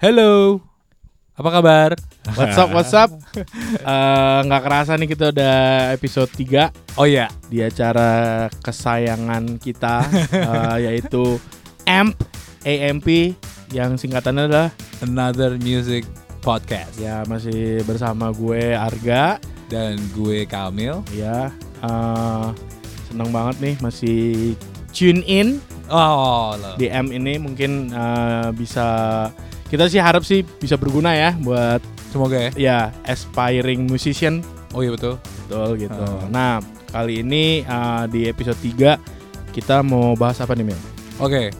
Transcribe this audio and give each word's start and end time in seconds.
Halo, 0.00 0.64
apa 1.36 1.50
kabar? 1.52 1.90
What's 2.32 2.56
up, 2.56 2.70
what's 2.72 2.94
up? 2.96 3.10
Eh, 3.80 4.38
Nggak 4.44 4.62
kerasa 4.64 4.92
nih 4.96 5.08
kita 5.08 5.32
udah 5.32 5.58
episode 5.92 6.28
3 6.32 6.98
Oh 6.98 7.06
iya, 7.06 7.28
di 7.48 7.60
acara 7.60 8.10
kesayangan 8.60 9.56
kita 9.56 10.04
eh, 10.32 10.76
yaitu 10.90 11.36
AMP 11.84 12.16
AMP 12.62 13.08
yang 13.72 13.96
singkatannya 13.96 14.48
adalah 14.48 14.68
another 15.00 15.56
music 15.56 16.04
podcast 16.40 16.96
ya 16.96 17.22
masih 17.24 17.80
bersama 17.84 18.32
gue 18.32 18.72
Arga 18.72 19.36
dan 19.70 19.96
gue 20.12 20.44
Kamil. 20.44 21.00
ya 21.12 21.48
eh, 21.80 22.46
seneng 23.08 23.30
banget 23.30 23.56
nih 23.60 23.74
masih 23.80 24.20
tune 24.92 25.20
in 25.24 25.60
Oh, 25.90 26.54
lo. 26.54 26.78
di 26.78 26.86
AMP 26.86 27.10
ini 27.12 27.34
mungkin 27.36 27.90
eh, 27.90 28.48
bisa 28.52 28.88
kita 29.70 29.86
sih 29.86 30.02
harap 30.02 30.26
sih 30.26 30.42
bisa 30.58 30.74
berguna 30.74 31.14
ya 31.14 31.30
buat 31.38 31.78
semoga 32.10 32.50
ya. 32.50 32.50
ya 32.58 32.78
aspiring 33.06 33.86
musician 33.86 34.42
Oh 34.70 34.86
iya 34.86 34.94
betul. 34.94 35.18
Betul 35.46 35.82
gitu. 35.82 35.98
Hmm. 35.98 36.30
Nah, 36.30 36.62
kali 36.94 37.26
ini 37.26 37.66
uh, 37.66 38.06
di 38.06 38.30
episode 38.30 38.54
3 38.62 39.02
kita 39.50 39.82
mau 39.82 40.14
bahas 40.14 40.38
apa 40.38 40.54
nih, 40.54 40.70
Mil? 40.70 40.80
Oke, 41.18 41.50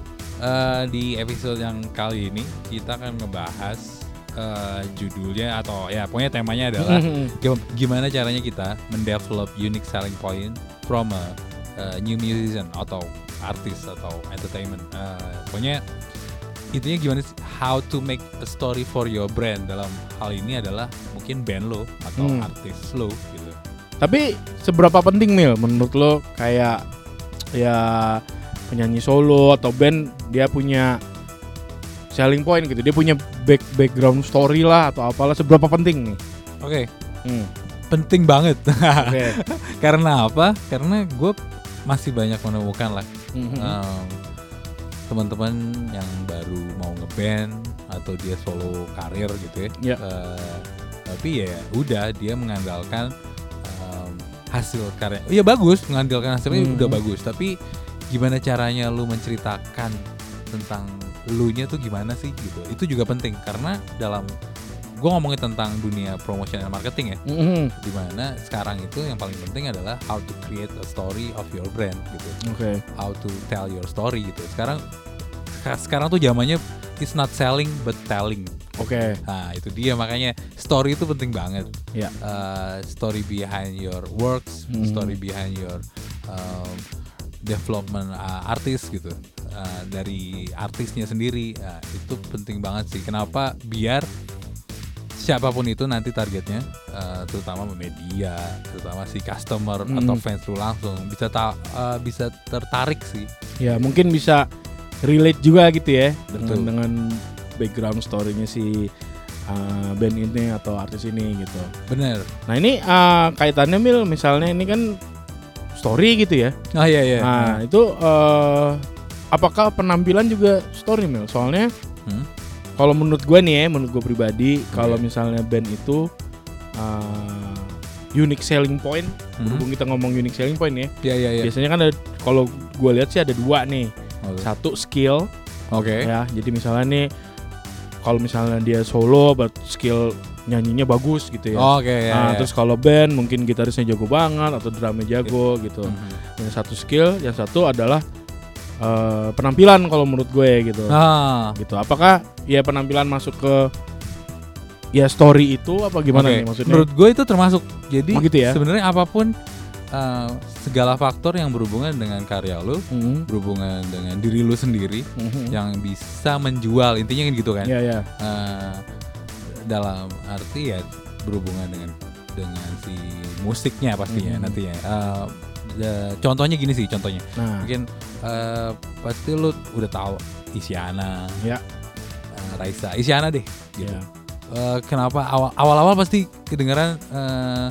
eh, 0.40 0.82
di 0.94 1.18
episode 1.18 1.58
yang 1.58 1.82
kali 1.90 2.30
ini 2.30 2.46
kita 2.70 2.94
akan 2.96 3.18
ngebahas 3.18 4.06
eh, 4.38 4.80
judulnya 4.94 5.58
atau 5.58 5.90
ya 5.90 6.06
pokoknya 6.06 6.30
temanya 6.30 6.64
adalah 6.70 7.02
gim- 7.42 7.66
gimana 7.74 8.06
caranya 8.06 8.38
kita 8.38 8.78
mendevelop 8.94 9.50
unique 9.58 9.84
selling 9.84 10.14
point 10.22 10.54
from 10.86 11.10
a 11.10 11.34
uh, 11.82 11.98
new 11.98 12.14
musician 12.14 12.70
atau 12.78 13.02
artis 13.42 13.84
atau 13.90 14.22
entertainment. 14.30 14.80
Eh, 14.94 15.34
pokoknya 15.50 15.82
intinya 16.70 16.96
gimana 16.96 17.20
sih 17.20 17.34
how 17.56 17.82
to 17.82 17.98
make 17.98 18.22
a 18.38 18.46
story 18.46 18.82
for 18.82 19.04
your 19.04 19.26
brand 19.26 19.66
dalam 19.66 19.88
hal 20.16 20.30
ini 20.30 20.58
adalah 20.58 20.86
mungkin 21.12 21.42
band 21.42 21.66
lo 21.66 21.82
atau 22.04 22.26
Hmm. 22.26 22.42
artis 22.42 22.92
lo 22.92 23.08
gitu. 23.08 23.50
Tapi 23.96 24.32
seberapa 24.58 24.98
penting, 25.00 25.34
Mil, 25.34 25.54
menurut 25.56 25.92
lo 25.92 26.12
kayak 26.34 26.80
ya 27.52 27.76
penyanyi 28.66 28.98
solo 28.98 29.52
atau 29.52 29.68
band 29.70 30.08
dia 30.30 30.46
punya 30.46 30.96
selling 32.08 32.42
point 32.42 32.64
gitu. 32.64 32.80
Dia 32.80 32.94
punya 32.94 33.14
back 33.44 33.60
background 33.74 34.22
story 34.22 34.62
lah 34.62 34.88
atau 34.88 35.04
apalah 35.04 35.34
seberapa 35.34 35.66
penting 35.66 36.12
nih? 36.12 36.18
Oke, 36.60 36.80
Hmm. 37.22 37.44
penting 37.88 38.24
banget. 38.24 38.56
Oke. 39.10 39.26
Karena 39.78 40.26
apa? 40.26 40.54
Karena 40.68 41.02
gue 41.04 41.32
masih 41.82 42.12
banyak 42.12 42.36
menemukan 42.40 43.00
lah 43.00 43.06
Mhm. 43.32 43.56
um, 43.56 44.04
teman-teman 45.10 45.74
yang 45.90 46.06
baru 46.24 46.62
mau 46.78 46.94
ngeband 46.94 47.50
atau 47.90 48.14
dia 48.14 48.38
solo 48.38 48.86
karir 48.94 49.26
gitu 49.42 49.66
ya. 49.66 49.70
Ya. 49.82 49.96
Eh, 49.98 50.58
tapi 51.02 51.28
ya 51.42 51.58
udah 51.74 52.14
dia 52.14 52.38
mengandalkan 52.38 53.10
um, 53.82 54.14
hasil 54.54 54.86
karya. 55.02 55.18
Oh, 55.26 55.32
Iya 55.34 55.42
bagus, 55.42 55.82
mengandalkan 55.90 56.38
hasilnya 56.38 56.62
Hmm. 56.62 56.78
udah 56.78 56.88
bagus. 56.88 57.20
Tapi 57.26 57.58
gimana 58.08 58.38
caranya 58.38 58.86
lu 58.94 59.02
menceritakan 59.10 59.90
tentang 60.46 60.86
lu 61.34 61.50
nya 61.50 61.66
tuh 61.66 61.82
gimana 61.82 62.14
sih 62.14 62.30
gitu. 62.30 62.62
Itu 62.70 62.86
juga 62.86 63.02
penting 63.02 63.34
karena 63.42 63.82
dalam 63.98 64.22
gue 65.00 65.10
ngomongin 65.10 65.40
tentang 65.42 65.72
dunia 65.80 66.14
promotion 66.18 66.60
dan 66.60 66.68
marketing 66.68 67.12
ya 67.12 67.18
Mhm. 67.24 67.72
di 67.74 67.90
mana 67.90 68.36
sekarang 68.38 68.76
itu 68.78 69.00
yang 69.00 69.16
paling 69.16 69.36
penting 69.42 69.66
adalah 69.66 69.96
how 70.04 70.20
to 70.20 70.32
create 70.42 70.68
a 70.70 70.84
story 70.84 71.32
of 71.34 71.48
your 71.50 71.64
brand 71.70 71.96
gitu 72.10 72.30
Oke. 72.48 72.70
how 72.94 73.10
to 73.14 73.28
tell 73.46 73.64
your 73.64 73.84
story 73.84 74.22
gitu 74.22 74.44
sekarang 74.50 74.76
seka- 75.58 75.80
sekarang 75.80 76.06
tuh 76.06 76.16
zamannya 76.16 76.60
it's 76.96 77.12
not 77.12 77.28
selling 77.30 77.68
but 77.80 77.96
telling 78.04 78.44
Oke. 78.76 79.16
nah 79.24 79.50
itu 79.50 79.68
dia 79.70 79.92
makanya 79.94 80.32
story 80.54 80.92
itu 80.92 81.04
penting 81.04 81.28
banget 81.30 81.64
Ya. 81.90 82.06
Uh, 82.20 82.78
story 82.84 83.24
behind 83.24 83.74
your 83.74 84.04
works 84.14 84.64
Hmm. 84.66 84.84
story 84.84 85.16
behind 85.16 85.56
your 85.56 85.80
um, 86.26 86.70
development 87.40 88.12
uh, 88.12 88.44
artis 88.46 88.86
gitu 88.86 89.10
Uh, 89.50 89.82
dari 89.90 90.46
artisnya 90.54 91.04
sendiri 91.04 91.58
uh, 91.58 91.82
itu 91.90 92.14
penting 92.30 92.62
banget 92.62 92.86
sih 92.86 93.02
kenapa 93.02 93.58
biar 93.60 93.98
siapa 95.20 95.48
pun 95.48 95.62
itu 95.64 95.84
nanti 95.84 96.08
targetnya 96.10 96.64
uh, 96.90 97.22
terutama 97.24 97.68
media 97.68 98.32
terutama 98.64 99.04
si 99.04 99.20
customer 99.20 99.84
Hmm. 99.84 100.00
atau 100.00 100.16
fans 100.16 100.40
lu 100.42 100.56
langsung 100.56 100.96
bisa 101.06 101.28
ta- 101.28 101.52
uh, 101.70 102.00
bisa 102.00 102.28
tertarik 102.44 103.04
sih 103.04 103.28
Ya, 103.56 103.76
mungkin 103.76 104.08
bisa 104.08 104.48
relate 105.00 105.36
juga 105.38 105.68
gitu 105.68 105.90
ya 105.90 106.16
dengan 106.26 106.40
Betul. 106.48 106.60
dengan 106.64 106.90
background 107.54 108.00
story-nya 108.00 108.44
si 108.44 108.88
uh, 109.46 109.92
band 109.94 110.16
ini 110.16 110.48
atau 110.50 110.74
artis 110.74 111.04
ini 111.04 111.36
gitu. 111.36 111.60
bener 111.86 112.24
Nah, 112.44 112.56
ini 112.56 112.80
uh, 112.80 113.28
kaitannya 113.30 113.76
Mil 113.76 114.04
misalnya 114.04 114.48
ini 114.48 114.64
kan 114.64 114.96
story 115.74 116.16
gitu 116.18 116.34
ya. 116.38 116.50
oh 116.72 116.84
iya 116.84 117.02
iya 117.02 117.18
Nah, 117.20 117.60
itu 117.60 117.92
uh, 117.92 118.76
apakah 119.28 119.68
penampilan 119.70 120.26
juga 120.26 120.64
story 120.72 121.04
Mil? 121.04 121.24
Soalnya 121.26 121.68
Hmm? 122.00 122.24
Kalau 122.80 122.96
menurut 122.96 123.20
gue 123.20 123.38
nih 123.38 123.54
ya, 123.54 123.64
menurut 123.68 123.92
gue 123.92 124.02
pribadi, 124.02 124.64
kalau 124.72 124.96
misalnya 124.96 125.44
band 125.44 125.68
itu 125.68 126.08
uh, 126.74 127.52
unique 128.12 128.40
selling 128.40 128.76
point, 128.76 129.04
Hmm? 129.36 129.44
berhubung 129.46 129.68
kita 129.70 129.84
ngomong 129.84 130.10
unique 130.12 130.32
selling 130.32 130.56
point 130.56 130.72
ya. 130.74 130.88
iya 131.02 131.14
iya 131.16 131.30
iya 131.30 131.42
Biasanya 131.44 131.68
kan 131.68 131.78
ada 131.80 131.92
kalau 132.20 132.44
gue 132.74 132.90
lihat 132.92 133.08
sih 133.08 133.20
ada 133.20 133.32
dua 133.32 133.64
nih. 133.64 133.88
Oh, 134.20 134.36
Satu 134.36 134.72
skill 134.74 135.24
oke 135.70 135.88
ya 135.88 136.26
jadi 136.28 136.50
misalnya 136.50 136.84
nih 136.84 137.06
kalau 138.00 138.18
misalnya 138.18 138.58
dia 138.58 138.82
solo 138.82 139.32
but 139.32 139.48
skill 139.64 140.10
nyanyinya 140.44 140.84
bagus 140.84 141.30
gitu 141.30 141.54
ya 141.54 141.58
oke 141.58 141.88
ya, 141.88 142.10
nah, 142.10 142.28
ya. 142.34 142.36
terus 142.36 142.50
kalau 142.50 142.74
band 142.74 143.14
mungkin 143.14 143.46
gitarisnya 143.46 143.86
jago 143.86 144.04
banget 144.04 144.50
atau 144.52 144.68
drumnya 144.68 145.06
jago 145.08 145.56
gitu 145.56 145.86
Mhm. 145.86 146.42
yang 146.42 146.52
satu 146.52 146.74
skill 146.74 147.16
yang 147.18 147.32
satu 147.32 147.64
adalah 147.64 148.02
eh, 148.80 149.28
penampilan 149.32 149.86
kalau 149.86 150.04
menurut 150.04 150.28
gue 150.28 150.72
gitu 150.72 150.88
ah 150.88 151.52
gitu 151.54 151.76
apakah 151.76 152.20
ya 152.44 152.60
penampilan 152.60 153.04
masuk 153.04 153.36
ke 153.36 153.54
ya 154.90 155.06
story 155.06 155.54
itu 155.54 155.86
apa 155.86 156.02
gimana 156.02 156.26
Oke, 156.26 156.34
nih 156.34 156.42
maksudnya 156.42 156.70
Menurut 156.74 156.90
gue 156.90 157.08
itu 157.10 157.22
termasuk. 157.22 157.62
Jadi 157.90 158.12
Oh, 158.14 158.22
gitu 158.22 158.36
ya? 158.42 158.50
sebenarnya 158.50 158.84
apa 158.86 159.06
pun 159.06 159.30
uh, 159.90 160.30
segala 160.62 160.94
faktor 160.94 161.38
yang 161.38 161.54
berhubungan 161.54 161.94
dengan 161.94 162.22
karya 162.26 162.58
lu, 162.58 162.82
Mhm, 162.90 163.26
berhubungan 163.26 163.86
dengan 163.86 164.18
diri 164.18 164.42
lu 164.42 164.54
sendiri 164.54 165.06
mhm. 165.14 165.50
yang 165.50 165.78
bisa 165.78 166.42
menjual 166.42 166.98
intinya 166.98 167.22
kan 167.22 167.34
gitu 167.38 167.52
kan. 167.54 167.66
ya 167.66 167.78
ya 167.78 167.98
Uh, 168.18 168.74
dalam 169.66 170.10
arti 170.26 170.74
ya 170.74 170.82
berhubungan 171.22 171.70
dengan 171.70 171.90
dengan 172.34 172.70
si 172.82 172.94
musiknya 173.42 173.94
pastinya 173.94 174.38
Mhm. 174.38 174.42
nantinya. 174.42 174.74
Uh, 174.82 175.26
the- 175.76 176.16
contohnya 176.18 176.56
gini 176.56 176.72
sih 176.72 176.86
contohnya. 176.86 177.20
nah. 177.34 177.62
Mungkin 177.62 177.86
uh, 178.22 178.70
pasti 179.00 179.30
lu 179.34 179.50
udah 179.74 179.90
tahu 179.90 180.14
Isyana, 180.50 181.30
Ya. 181.42 181.62
uh, 182.34 182.52
Raisa, 182.58 182.94
Isyana 182.98 183.30
deh. 183.30 183.44
Gitu. 183.74 183.86
ya. 183.86 184.02
Eh, 184.50 184.78
kenapa? 184.90 185.30
Awal 185.30 185.54
awal-awal 185.54 185.94
pasti 185.94 186.26
kedengeran 186.42 186.98
eh, 186.98 187.66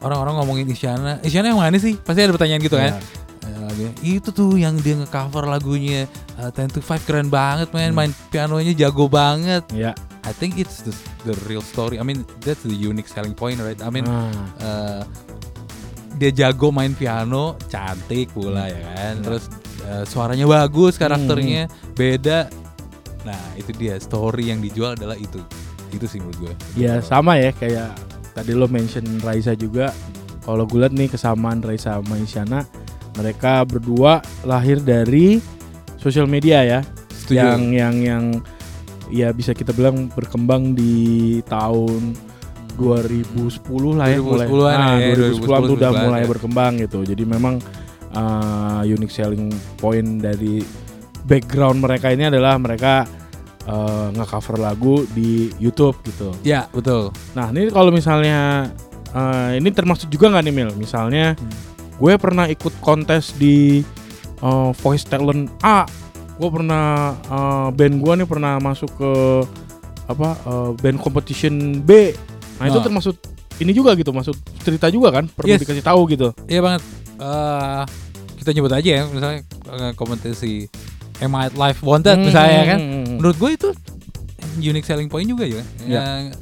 orang-orang 0.00 0.40
ngomongin 0.40 0.66
Isyana. 0.72 1.20
Isyana 1.20 1.52
yang 1.52 1.60
mana 1.60 1.76
sih? 1.76 1.92
Pasti 2.00 2.24
ada 2.24 2.32
pertanyaan 2.32 2.64
gitu 2.64 2.80
kan? 2.80 2.96
Ya. 2.96 3.00
Dia, 3.70 3.86
itu 4.18 4.28
tuh 4.34 4.58
yang 4.58 4.74
dia 4.80 4.96
ngecover 4.98 5.44
lagunya 5.46 6.08
eh, 6.36 6.50
Ten 6.52 6.66
to 6.66 6.80
Five 6.80 7.04
keren 7.04 7.28
banget 7.28 7.68
man 7.70 7.92
Hmm. 7.92 7.96
main 7.96 8.12
pianonya 8.32 8.72
jago 8.72 9.06
banget. 9.06 9.62
Ya. 9.76 9.92
I 10.24 10.32
think 10.32 10.56
it's 10.56 10.80
the, 10.84 10.92
the 11.24 11.36
real 11.44 11.60
story. 11.60 11.96
I 11.96 12.04
mean 12.04 12.24
that's 12.40 12.64
the 12.64 12.72
unique 12.72 13.06
selling 13.06 13.32
point 13.32 13.60
right? 13.60 13.76
I 13.78 13.88
mean 13.88 14.08
Nah, 14.08 14.32
eh, 14.56 15.02
dia 16.20 16.28
jago 16.30 16.68
main 16.68 16.92
piano 16.92 17.56
cantik 17.66 18.28
pula 18.30 18.68
ya 18.68 18.80
kan 18.92 19.14
Ya. 19.16 19.24
terus 19.24 19.44
eh, 19.82 20.04
suaranya 20.04 20.44
bagus 20.44 21.00
karakternya 21.00 21.64
beda 21.96 22.52
nah 23.20 23.40
itu 23.56 23.72
dia 23.72 23.96
story 23.96 24.48
yang 24.48 24.60
dijual 24.60 24.92
adalah 24.92 25.16
itu 25.16 25.40
itu 25.90 26.04
sih 26.04 26.20
menurut 26.20 26.38
gue 26.38 26.52
Ya 26.76 27.00
sama 27.00 27.34
ya 27.34 27.50
kayak 27.50 27.96
tadi 28.30 28.54
lo 28.54 28.64
mention 28.64 29.02
Raisa 29.20 29.52
juga. 29.52 29.90
Kalau 30.40 30.62
gue 30.62 30.78
liat 30.78 30.94
nih 30.94 31.10
kesamaan 31.10 31.58
Raisa 31.60 31.98
sama 31.98 32.14
Isyana, 32.16 32.62
mereka 33.18 33.66
berdua 33.66 34.22
lahir 34.46 34.78
dari 34.78 35.42
sosial 35.98 36.24
media 36.24 36.62
ya. 36.62 36.80
Setuju. 37.10 37.36
Yang 37.42 37.60
yang 37.74 37.94
yang 38.00 38.24
ya 39.10 39.28
bisa 39.34 39.50
kita 39.50 39.74
bilang 39.74 40.08
berkembang 40.14 40.72
di 40.72 41.42
tahun 41.44 42.14
2010 42.74 43.98
lah 43.98 44.06
ya 44.06 44.18
2010-an 44.18 44.76
Nah, 44.76 44.94
ya, 44.98 45.14
2010 45.16 45.40
tuh 45.40 45.74
udah 45.76 45.90
2011 45.90 46.06
mulai 46.06 46.22
ya. 46.22 46.28
berkembang 46.28 46.72
gitu. 46.78 46.98
Jadi 47.02 47.22
memang 47.24 47.54
uh, 48.12 48.82
unique 48.82 49.10
selling 49.10 49.48
point 49.76 50.18
dari 50.18 50.62
background 51.22 51.78
mereka 51.78 52.10
ini 52.10 52.26
adalah 52.26 52.56
mereka 52.56 53.04
uh, 53.64 54.08
nge-cover 54.10 54.56
lagu 54.56 55.04
di 55.10 55.52
YouTube 55.56 55.98
gitu. 56.02 56.32
Ya 56.42 56.66
betul. 56.70 57.12
Nah 57.32 57.50
ini 57.50 57.68
kalau 57.68 57.90
misalnya 57.90 58.70
eh, 59.10 59.58
ini 59.58 59.68
termasuk 59.70 60.06
juga 60.06 60.30
nggak 60.30 60.44
nih 60.46 60.54
Mil? 60.54 60.70
Misalnya 60.74 61.34
Hmm. 61.34 61.50
gue 61.98 62.14
pernah 62.16 62.46
ikut 62.46 62.72
kontes 62.80 63.34
di 63.34 63.82
eh, 64.40 64.70
Voice 64.72 65.04
Talent 65.04 65.50
A. 65.60 65.84
Gue 66.38 66.48
pernah 66.48 67.12
eh, 67.20 67.68
band 67.70 67.94
gue 68.00 68.12
nih 68.16 68.28
pernah 68.28 68.56
masuk 68.56 68.90
ke 68.96 69.12
apa 70.06 70.30
eh, 70.40 70.70
band 70.74 70.98
competition 70.98 71.84
B. 71.84 72.14
Nah, 72.60 72.68
itu 72.68 72.76
Oh. 72.76 72.84
termasuk 72.84 73.16
ini 73.56 73.72
juga 73.72 73.92
gitu, 73.92 74.12
masuk 74.12 74.36
cerita 74.60 74.86
juga 74.86 75.08
kan, 75.10 75.24
perlu 75.26 75.48
Yes. 75.48 75.60
dikasih 75.60 75.80
tahu 75.80 76.00
gitu. 76.06 76.28
Iya 76.44 76.60
banget. 76.60 76.82
Eh 77.16 77.82
kita 78.36 78.50
nyebut 78.52 78.72
aja 78.72 78.90
ya, 79.00 79.04
misalnya 79.06 79.40
eh, 79.70 79.92
kompetisi 79.92 80.68
Am 81.18 81.32
I 81.34 81.48
Life 81.50 81.80
Wanted 81.80 82.20
misalnya 82.20 82.54
ya 82.54 82.66
kan. 82.66 82.80
Hmm. 82.80 83.04
Menurut 83.20 83.36
gue 83.36 83.50
itu 83.52 83.68
unique 84.58 84.84
selling 84.84 85.08
point 85.08 85.24
juga 85.24 85.44
ya. 85.44 85.60
Yang 85.82 86.36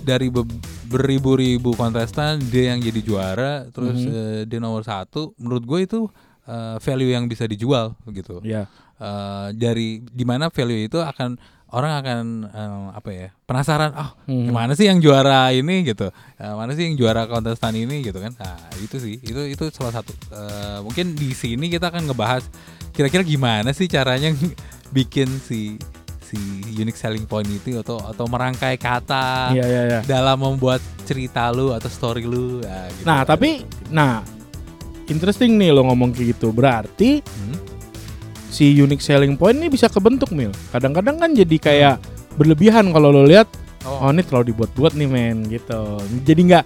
dari 0.00 0.28
be- 0.28 0.46
beribu-ribu 0.84 1.74
kontestan 1.74 2.38
dia 2.44 2.70
yang 2.70 2.78
jadi 2.78 3.00
juara, 3.00 3.66
terus 3.68 3.98
Mhm. 3.98 4.10
eh, 4.10 4.42
dia 4.44 4.58
nomor 4.58 4.82
satu. 4.82 5.34
Menurut 5.36 5.64
gue 5.64 5.80
itu 5.82 6.00
eh, 6.44 6.76
value 6.76 7.08
yang 7.08 7.24
bisa 7.24 7.48
dijual 7.48 7.96
gitu. 8.06 8.38
Ya. 8.44 8.68
Eh, 8.94 9.48
dari 9.52 10.04
di 10.04 10.22
mana 10.22 10.48
value 10.48 10.84
itu 10.84 11.00
akan 11.00 11.40
orang 11.68 11.92
akan 11.96 12.18
eh, 12.46 12.86
apa 12.92 13.08
ya 13.10 13.28
penasaran 13.44 13.92
ah 13.92 14.12
Hmm. 14.24 14.48
Gimana 14.48 14.72
sih 14.72 14.84
yang 14.84 14.98
juara 14.98 15.48
ini 15.50 15.82
gitu? 15.82 16.08
Eh, 16.36 16.54
mana 16.54 16.72
sih 16.72 16.84
yang 16.84 16.94
juara 16.94 17.24
kontestan 17.24 17.72
ini 17.72 18.00
gitu 18.00 18.16
kan? 18.16 18.32
Nah 18.34 18.54
itu 18.78 18.96
sih, 18.96 19.16
itu 19.16 19.40
itu 19.46 19.64
salah 19.70 19.94
satu. 19.94 20.12
Eh, 20.30 20.78
mungkin 20.80 21.12
di 21.12 21.30
sini 21.30 21.68
kita 21.68 21.88
akan 21.88 22.06
ngebahas 22.06 22.44
kira-kira 22.90 23.20
gimana 23.20 23.70
sih 23.70 23.84
caranya 23.84 24.30
bikin 24.96 25.26
si 25.38 25.76
si 26.24 26.40
unique 26.72 26.96
selling 26.96 27.24
point 27.24 27.44
itu 27.44 27.76
atau 27.76 28.00
atau 28.00 28.24
merangkai 28.24 28.74
kata 28.74 29.52
Iya, 29.52 29.64
iya, 29.64 29.82
iya. 29.86 30.00
dalam 30.04 30.40
membuat 30.40 30.78
cerita 31.04 31.50
lu 31.50 31.70
atau 31.70 31.86
story 31.86 32.24
lu. 32.24 32.58
Nah, 32.60 32.88
gitu. 32.88 33.04
Nah, 33.04 33.20
tapi 33.22 33.60
nah 33.88 34.24
interesting 35.06 35.54
nih 35.54 35.68
lo 35.68 35.84
ngomong 35.84 36.10
kayak 36.10 36.34
gitu. 36.34 36.48
Berarti 36.48 37.20
Hmm? 37.20 37.56
Si 38.54 38.70
unique 38.70 39.02
selling 39.02 39.34
point 39.34 39.58
ini 39.58 39.66
bisa 39.66 39.90
kebentuk 39.90 40.30
mil. 40.30 40.54
Kadang-kadang 40.70 41.18
kan 41.18 41.34
jadi 41.34 41.56
kayak 41.58 41.96
berlebihan 42.38 42.94
kalau 42.94 43.10
lo 43.10 43.26
lihat 43.26 43.50
oh 43.82 44.06
ini 44.14 44.22
terlalu 44.22 44.54
dibuat-buat 44.54 44.94
nih 44.94 45.08
men 45.10 45.42
gitu. 45.50 45.98
Jadi 46.22 46.40
nggak 46.54 46.64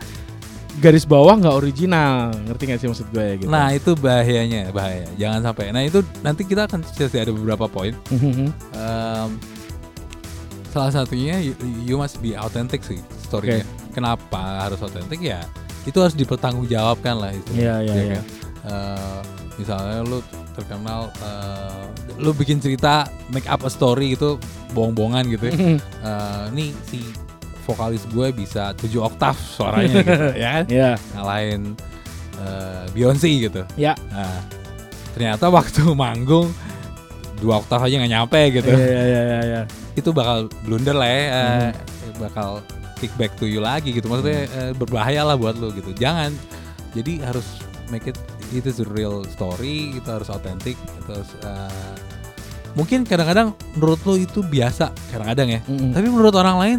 garis 0.84 1.08
bawah 1.08 1.40
nggak 1.40 1.56
original. 1.56 2.36
Ngerti 2.44 2.62
gak 2.68 2.78
sih 2.84 2.88
maksud 2.92 3.08
gue 3.08 3.24
ya 3.24 3.34
gitu? 3.40 3.48
Nah 3.48 3.72
itu 3.72 3.96
bahayanya, 3.96 4.68
bahaya. 4.68 5.08
Jangan 5.16 5.40
sampai. 5.48 5.72
Nah 5.72 5.82
itu 5.88 6.04
nanti 6.20 6.44
kita 6.44 6.68
akan 6.68 6.84
kasih 6.84 7.24
ada 7.24 7.32
beberapa 7.32 7.64
poin. 7.66 7.96
Um, 8.12 9.40
salah 10.68 10.92
satunya 10.92 11.40
you, 11.40 11.56
you 11.88 11.96
must 11.96 12.20
be 12.20 12.36
authentic 12.36 12.84
sih 12.84 13.00
storynya. 13.24 13.64
Kenapa 13.96 14.68
harus 14.68 14.78
authentic 14.84 15.18
ya? 15.24 15.42
Itu 15.88 16.04
harus 16.04 16.12
dipertanggungjawabkan 16.12 17.16
lah 17.16 17.32
itu. 17.32 17.50
Iya, 17.56 17.74
iya, 17.80 17.94
ya 17.96 18.04
kan? 18.12 18.24
Uh, 18.68 19.20
misalnya 19.58 20.00
lu 20.02 20.22
terkenal, 20.54 21.10
uh, 21.18 21.84
lu 22.16 22.30
bikin 22.32 22.58
cerita 22.58 23.04
make 23.28 23.46
up 23.46 23.62
a 23.62 23.70
story 23.70 24.14
itu 24.14 24.38
bohong-bohongan 24.72 25.24
gitu 25.28 25.44
ya. 25.50 25.54
Uh, 26.00 26.44
nih 26.50 26.70
si 26.82 27.02
vokalis 27.62 28.06
gue 28.08 28.32
bisa 28.32 28.72
7 28.72 28.88
oktav 29.04 29.36
suaranya 29.36 30.00
gitu, 30.00 30.26
ya 30.42 30.48
kan? 30.56 30.64
Iya. 30.66 30.90
Ngalahin 31.12 31.62
uh, 32.38 32.82
Beyonce 32.90 33.28
gitu. 33.28 33.62
Ya. 33.74 33.92
Nah, 34.08 34.40
ternyata 35.12 35.50
waktu 35.50 35.82
manggung 35.98 36.48
dua 37.38 37.62
oktav 37.62 37.86
aja 37.86 38.02
nggak 38.02 38.10
nyampe 38.10 38.40
gitu 38.50 38.66
Iya, 38.66 38.82
iya, 38.82 39.02
iya, 39.06 39.20
iya, 39.22 39.40
iya. 39.46 39.62
itu 39.94 40.10
bakal 40.10 40.50
blunder 40.66 40.90
lah 40.90 41.06
ya 41.06 41.14
eh, 41.14 41.30
Hmm. 41.30 41.70
bakal 42.18 42.48
kick 42.98 43.14
back 43.14 43.30
to 43.38 43.46
you 43.46 43.62
lagi 43.62 43.94
gitu 43.94 44.10
maksudnya 44.10 44.50
eh, 44.50 44.72
berbahaya 44.74 45.22
lah 45.22 45.38
buat 45.38 45.54
lo 45.54 45.70
gitu 45.70 45.94
jangan 45.94 46.34
jadi 46.98 47.22
harus 47.22 47.62
make 47.94 48.10
it 48.10 48.18
itu 48.50 48.70
real 48.86 49.22
story 49.26 49.94
itu 49.94 50.08
harus 50.08 50.28
authentic 50.28 50.74
terus 51.04 51.28
eh, 51.40 51.94
mungkin 52.72 53.02
kadang-kadang 53.02 53.52
menurut 53.74 54.00
lo 54.02 54.14
itu 54.14 54.40
biasa 54.40 54.92
kadang-kadang 55.10 55.48
ya 55.50 55.60
Mhm. 55.64 55.92
tapi 55.92 56.06
menurut 56.06 56.34
orang 56.34 56.56
lain 56.58 56.78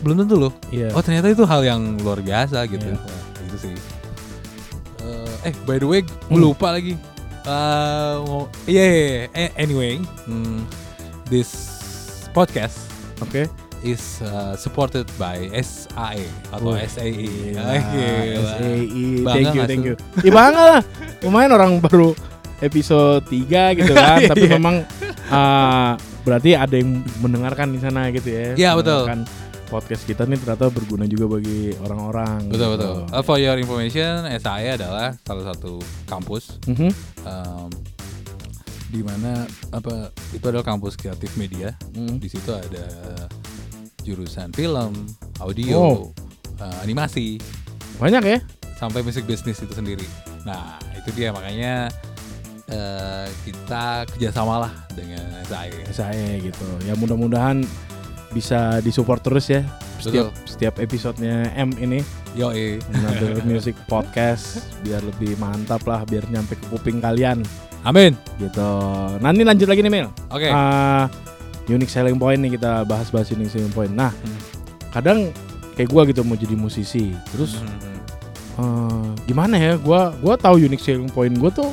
belum 0.00 0.20
tentu 0.20 0.36
loh 0.38 0.52
Iya. 0.68 0.92
oh 0.92 1.00
ternyata 1.00 1.28
itu 1.28 1.44
hal 1.44 1.62
yang 1.62 1.80
luar 1.98 2.18
biasa 2.18 2.64
gitu 2.66 2.84
Iya. 2.84 2.98
Nah, 2.98 3.42
itu 3.44 3.56
sih 3.58 3.74
Eh, 5.04 5.50
eh 5.50 5.54
by 5.64 5.76
the 5.76 5.84
way 5.84 6.00
gue 6.00 6.10
Hmm. 6.32 6.40
lupa 6.42 6.72
lagi 6.72 6.96
mau 7.44 8.48
iya 8.64 8.82
iya, 8.82 8.98
iya. 9.04 9.24
Eh, 9.36 9.50
anyway 9.54 10.00
hmm, 10.24 10.64
this 11.28 11.52
podcast 12.32 12.88
Oke. 13.20 13.46
Is 13.84 14.00
uh, 14.22 14.56
supported 14.56 15.04
by 15.14 15.36
SAE 15.54 16.24
atau 16.48 16.72
Wah, 16.72 16.80
SAE 16.82 17.52
wah. 17.52 17.76
SAE. 17.76 19.04
Bangga 19.20 19.28
Thank 19.30 19.52
you, 19.52 19.62
thank 19.68 19.84
you. 19.84 19.94
Ya 20.20 20.32
bangga 20.32 20.62
lah. 20.64 20.80
Lumayan 21.20 21.52
orang 21.52 21.72
baru 21.78 22.16
episode 22.58 23.28
3 23.28 23.76
gitu 23.76 23.92
kan, 23.96 24.24
tapi 24.24 24.48
Iya. 24.48 24.56
memang 24.56 24.88
uh, 25.28 25.92
berarti 26.22 26.56
ada 26.56 26.72
yang 26.72 26.90
mendengarkan 27.18 27.68
di 27.68 27.78
sana 27.78 28.08
gitu 28.08 28.26
ya. 28.26 28.56
Iya, 28.56 28.70
betul. 28.74 29.04
Mendengarkan 29.04 29.20
podcast 29.64 30.04
kita 30.04 30.24
nih 30.24 30.38
ternyata 30.38 30.68
berguna 30.68 31.04
juga 31.04 31.26
bagi 31.30 31.72
orang-orang. 31.78 32.46
betul 32.46 32.56
gitu. 32.72 32.74
betul 32.74 32.96
Uh, 33.10 33.20
for 33.20 33.36
your 33.36 33.56
information 33.56 34.24
SAE 34.30 34.74
adalah 34.74 35.12
salah 35.20 35.44
satu 35.46 35.76
kampus 36.04 36.56
Mhm. 36.64 36.90
um, 37.22 37.68
di 38.86 39.02
mana 39.02 39.42
apa 39.68 40.08
itu 40.30 40.44
adalah 40.44 40.62
kampus 40.62 40.94
kreatif 40.94 41.34
media 41.34 41.74
Mhm. 41.90 42.16
di 42.16 42.28
situ 42.28 42.46
ada 42.48 42.86
jurusan 44.04 44.52
film, 44.52 44.92
audio, 45.40 45.80
Wow. 45.80 46.12
uh, 46.60 46.78
animasi, 46.84 47.40
Banyak 47.96 48.22
ya? 48.22 48.38
sampai 48.76 49.00
musik 49.00 49.24
bisnis 49.24 49.58
itu 49.58 49.72
sendiri. 49.72 50.04
Nah 50.44 50.76
itu 50.94 51.08
dia 51.14 51.32
makanya 51.32 51.88
uh, 52.68 53.26
kita 53.42 54.04
kerjasama 54.12 54.68
lah 54.68 54.72
dengan 54.92 55.24
SAE. 55.46 55.88
Saya 55.90 56.36
gitu. 56.38 56.66
Ya 56.84 56.92
mudah-mudahan 56.94 57.64
bisa 58.34 58.82
disupport 58.82 59.22
terus 59.22 59.46
ya 59.46 59.62
setiap 60.02 60.34
setiap 60.42 60.74
episodenya 60.82 61.54
M 61.54 61.70
ini 61.78 62.02
Yo 62.34 62.50
Another 62.50 63.38
Music 63.48 63.78
Podcast 63.86 64.58
biar 64.82 64.98
lebih 65.00 65.38
mantap 65.38 65.86
lah 65.86 66.02
biar 66.02 66.26
nyampe 66.26 66.58
ke 66.58 66.66
kuping 66.66 66.98
kalian 66.98 67.46
Amin. 67.86 68.18
gitu. 68.42 68.68
Nanti 69.22 69.46
lanjut 69.46 69.68
lagi 69.70 69.86
nih 69.86 69.92
Mil. 69.92 70.08
Oke. 70.34 70.50
Ah, 70.50 71.06
unique 71.66 71.88
selling 71.88 72.16
point 72.16 72.36
nih 72.36 72.54
kita 72.54 72.84
bahas-bahas 72.84 73.30
unique 73.30 73.48
selling 73.48 73.70
point. 73.70 73.90
Nah, 73.90 74.10
Hmm. 74.10 74.38
kadang 74.90 75.18
kayak 75.74 75.88
gua 75.88 76.02
gitu 76.04 76.20
mau 76.20 76.34
jadi 76.34 76.54
musisi. 76.54 77.10
Terus 77.30 77.56
Mhm. 77.56 77.96
eh, 78.54 79.06
gimana 79.24 79.56
ya? 79.56 79.72
Gua 79.74 80.12
gua 80.16 80.34
tahu 80.34 80.60
unique 80.60 80.80
selling 80.80 81.08
point 81.08 81.34
gua 81.34 81.50
tuh 81.50 81.70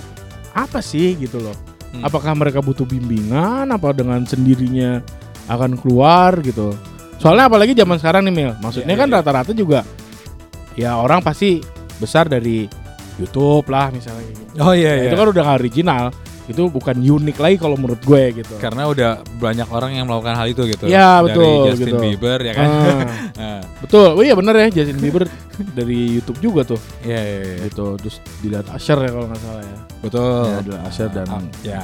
apa 0.51 0.79
sih 0.79 1.15
gitu 1.15 1.37
loh. 1.37 1.55
Hmm. 1.91 2.03
Apakah 2.03 2.31
mereka 2.33 2.59
butuh 2.59 2.83
bimbingan 2.83 3.67
apa 3.67 3.91
dengan 3.91 4.23
sendirinya 4.23 5.03
akan 5.45 5.75
keluar 5.75 6.39
gitu. 6.39 6.71
Soalnya 7.19 7.45
apalagi 7.45 7.75
zaman 7.75 7.99
sekarang 7.99 8.23
nih 8.25 8.33
Mil. 8.33 8.51
Maksudnya 8.57 8.95
Iya, 8.95 9.01
kan 9.03 9.07
iya, 9.11 9.15
rata-rata 9.19 9.51
juga 9.51 9.83
ya 10.73 10.95
orang 10.95 11.19
pasti 11.19 11.59
besar 11.99 12.25
dari 12.25 12.65
YouTube 13.19 13.67
lah 13.67 13.91
misalnya 13.91 14.23
gitu. 14.25 14.41
Oh 14.57 14.71
iya 14.73 14.95
Nah, 14.95 15.03
iya. 15.03 15.09
Itu 15.11 15.15
kan 15.19 15.27
udah 15.29 15.45
original. 15.53 16.05
Itu 16.49 16.67
bukan 16.67 16.97
unik 16.97 17.37
lagi 17.37 17.55
kalau 17.61 17.77
menurut 17.77 18.01
gue 18.01 18.41
gitu. 18.41 18.57
Karena 18.57 18.89
udah 18.89 19.21
banyak 19.37 19.67
orang 19.69 19.93
yang 19.93 20.09
melakukan 20.09 20.33
hal 20.35 20.47
itu 20.49 20.65
gitu. 20.65 20.89
Iya, 20.89 21.21
Dari 21.21 21.25
betul, 21.29 21.53
Justin 21.69 21.87
gitu. 21.87 21.97
Bieber 22.01 22.39
ya 22.41 22.53
kan. 22.57 22.67
Ah, 22.67 23.01
Nah, 23.41 23.61
betul. 23.79 24.09
Oh 24.17 24.23
iya 24.25 24.33
bener 24.33 24.55
ya 24.57 24.67
Justin 24.73 24.99
Bieber 24.99 25.23
dari 25.73 26.17
YouTube 26.17 26.39
juga 26.41 26.61
tuh. 26.65 26.81
Iya 27.05 27.19
iya 27.21 27.39
iya. 27.45 27.55
Gitu. 27.69 27.85
Terus 28.01 28.15
dilihat 28.41 28.65
Asher 28.69 28.97
ya 28.97 29.09
kalau 29.09 29.25
nggak 29.29 29.41
salah 29.41 29.63
ya. 29.63 29.77
Betul. 30.01 30.43
Ya, 30.43 30.57
adalah 30.59 30.81
Asher 30.85 31.09
dan 31.09 31.27
Ah, 31.29 31.41
ya 31.61 31.81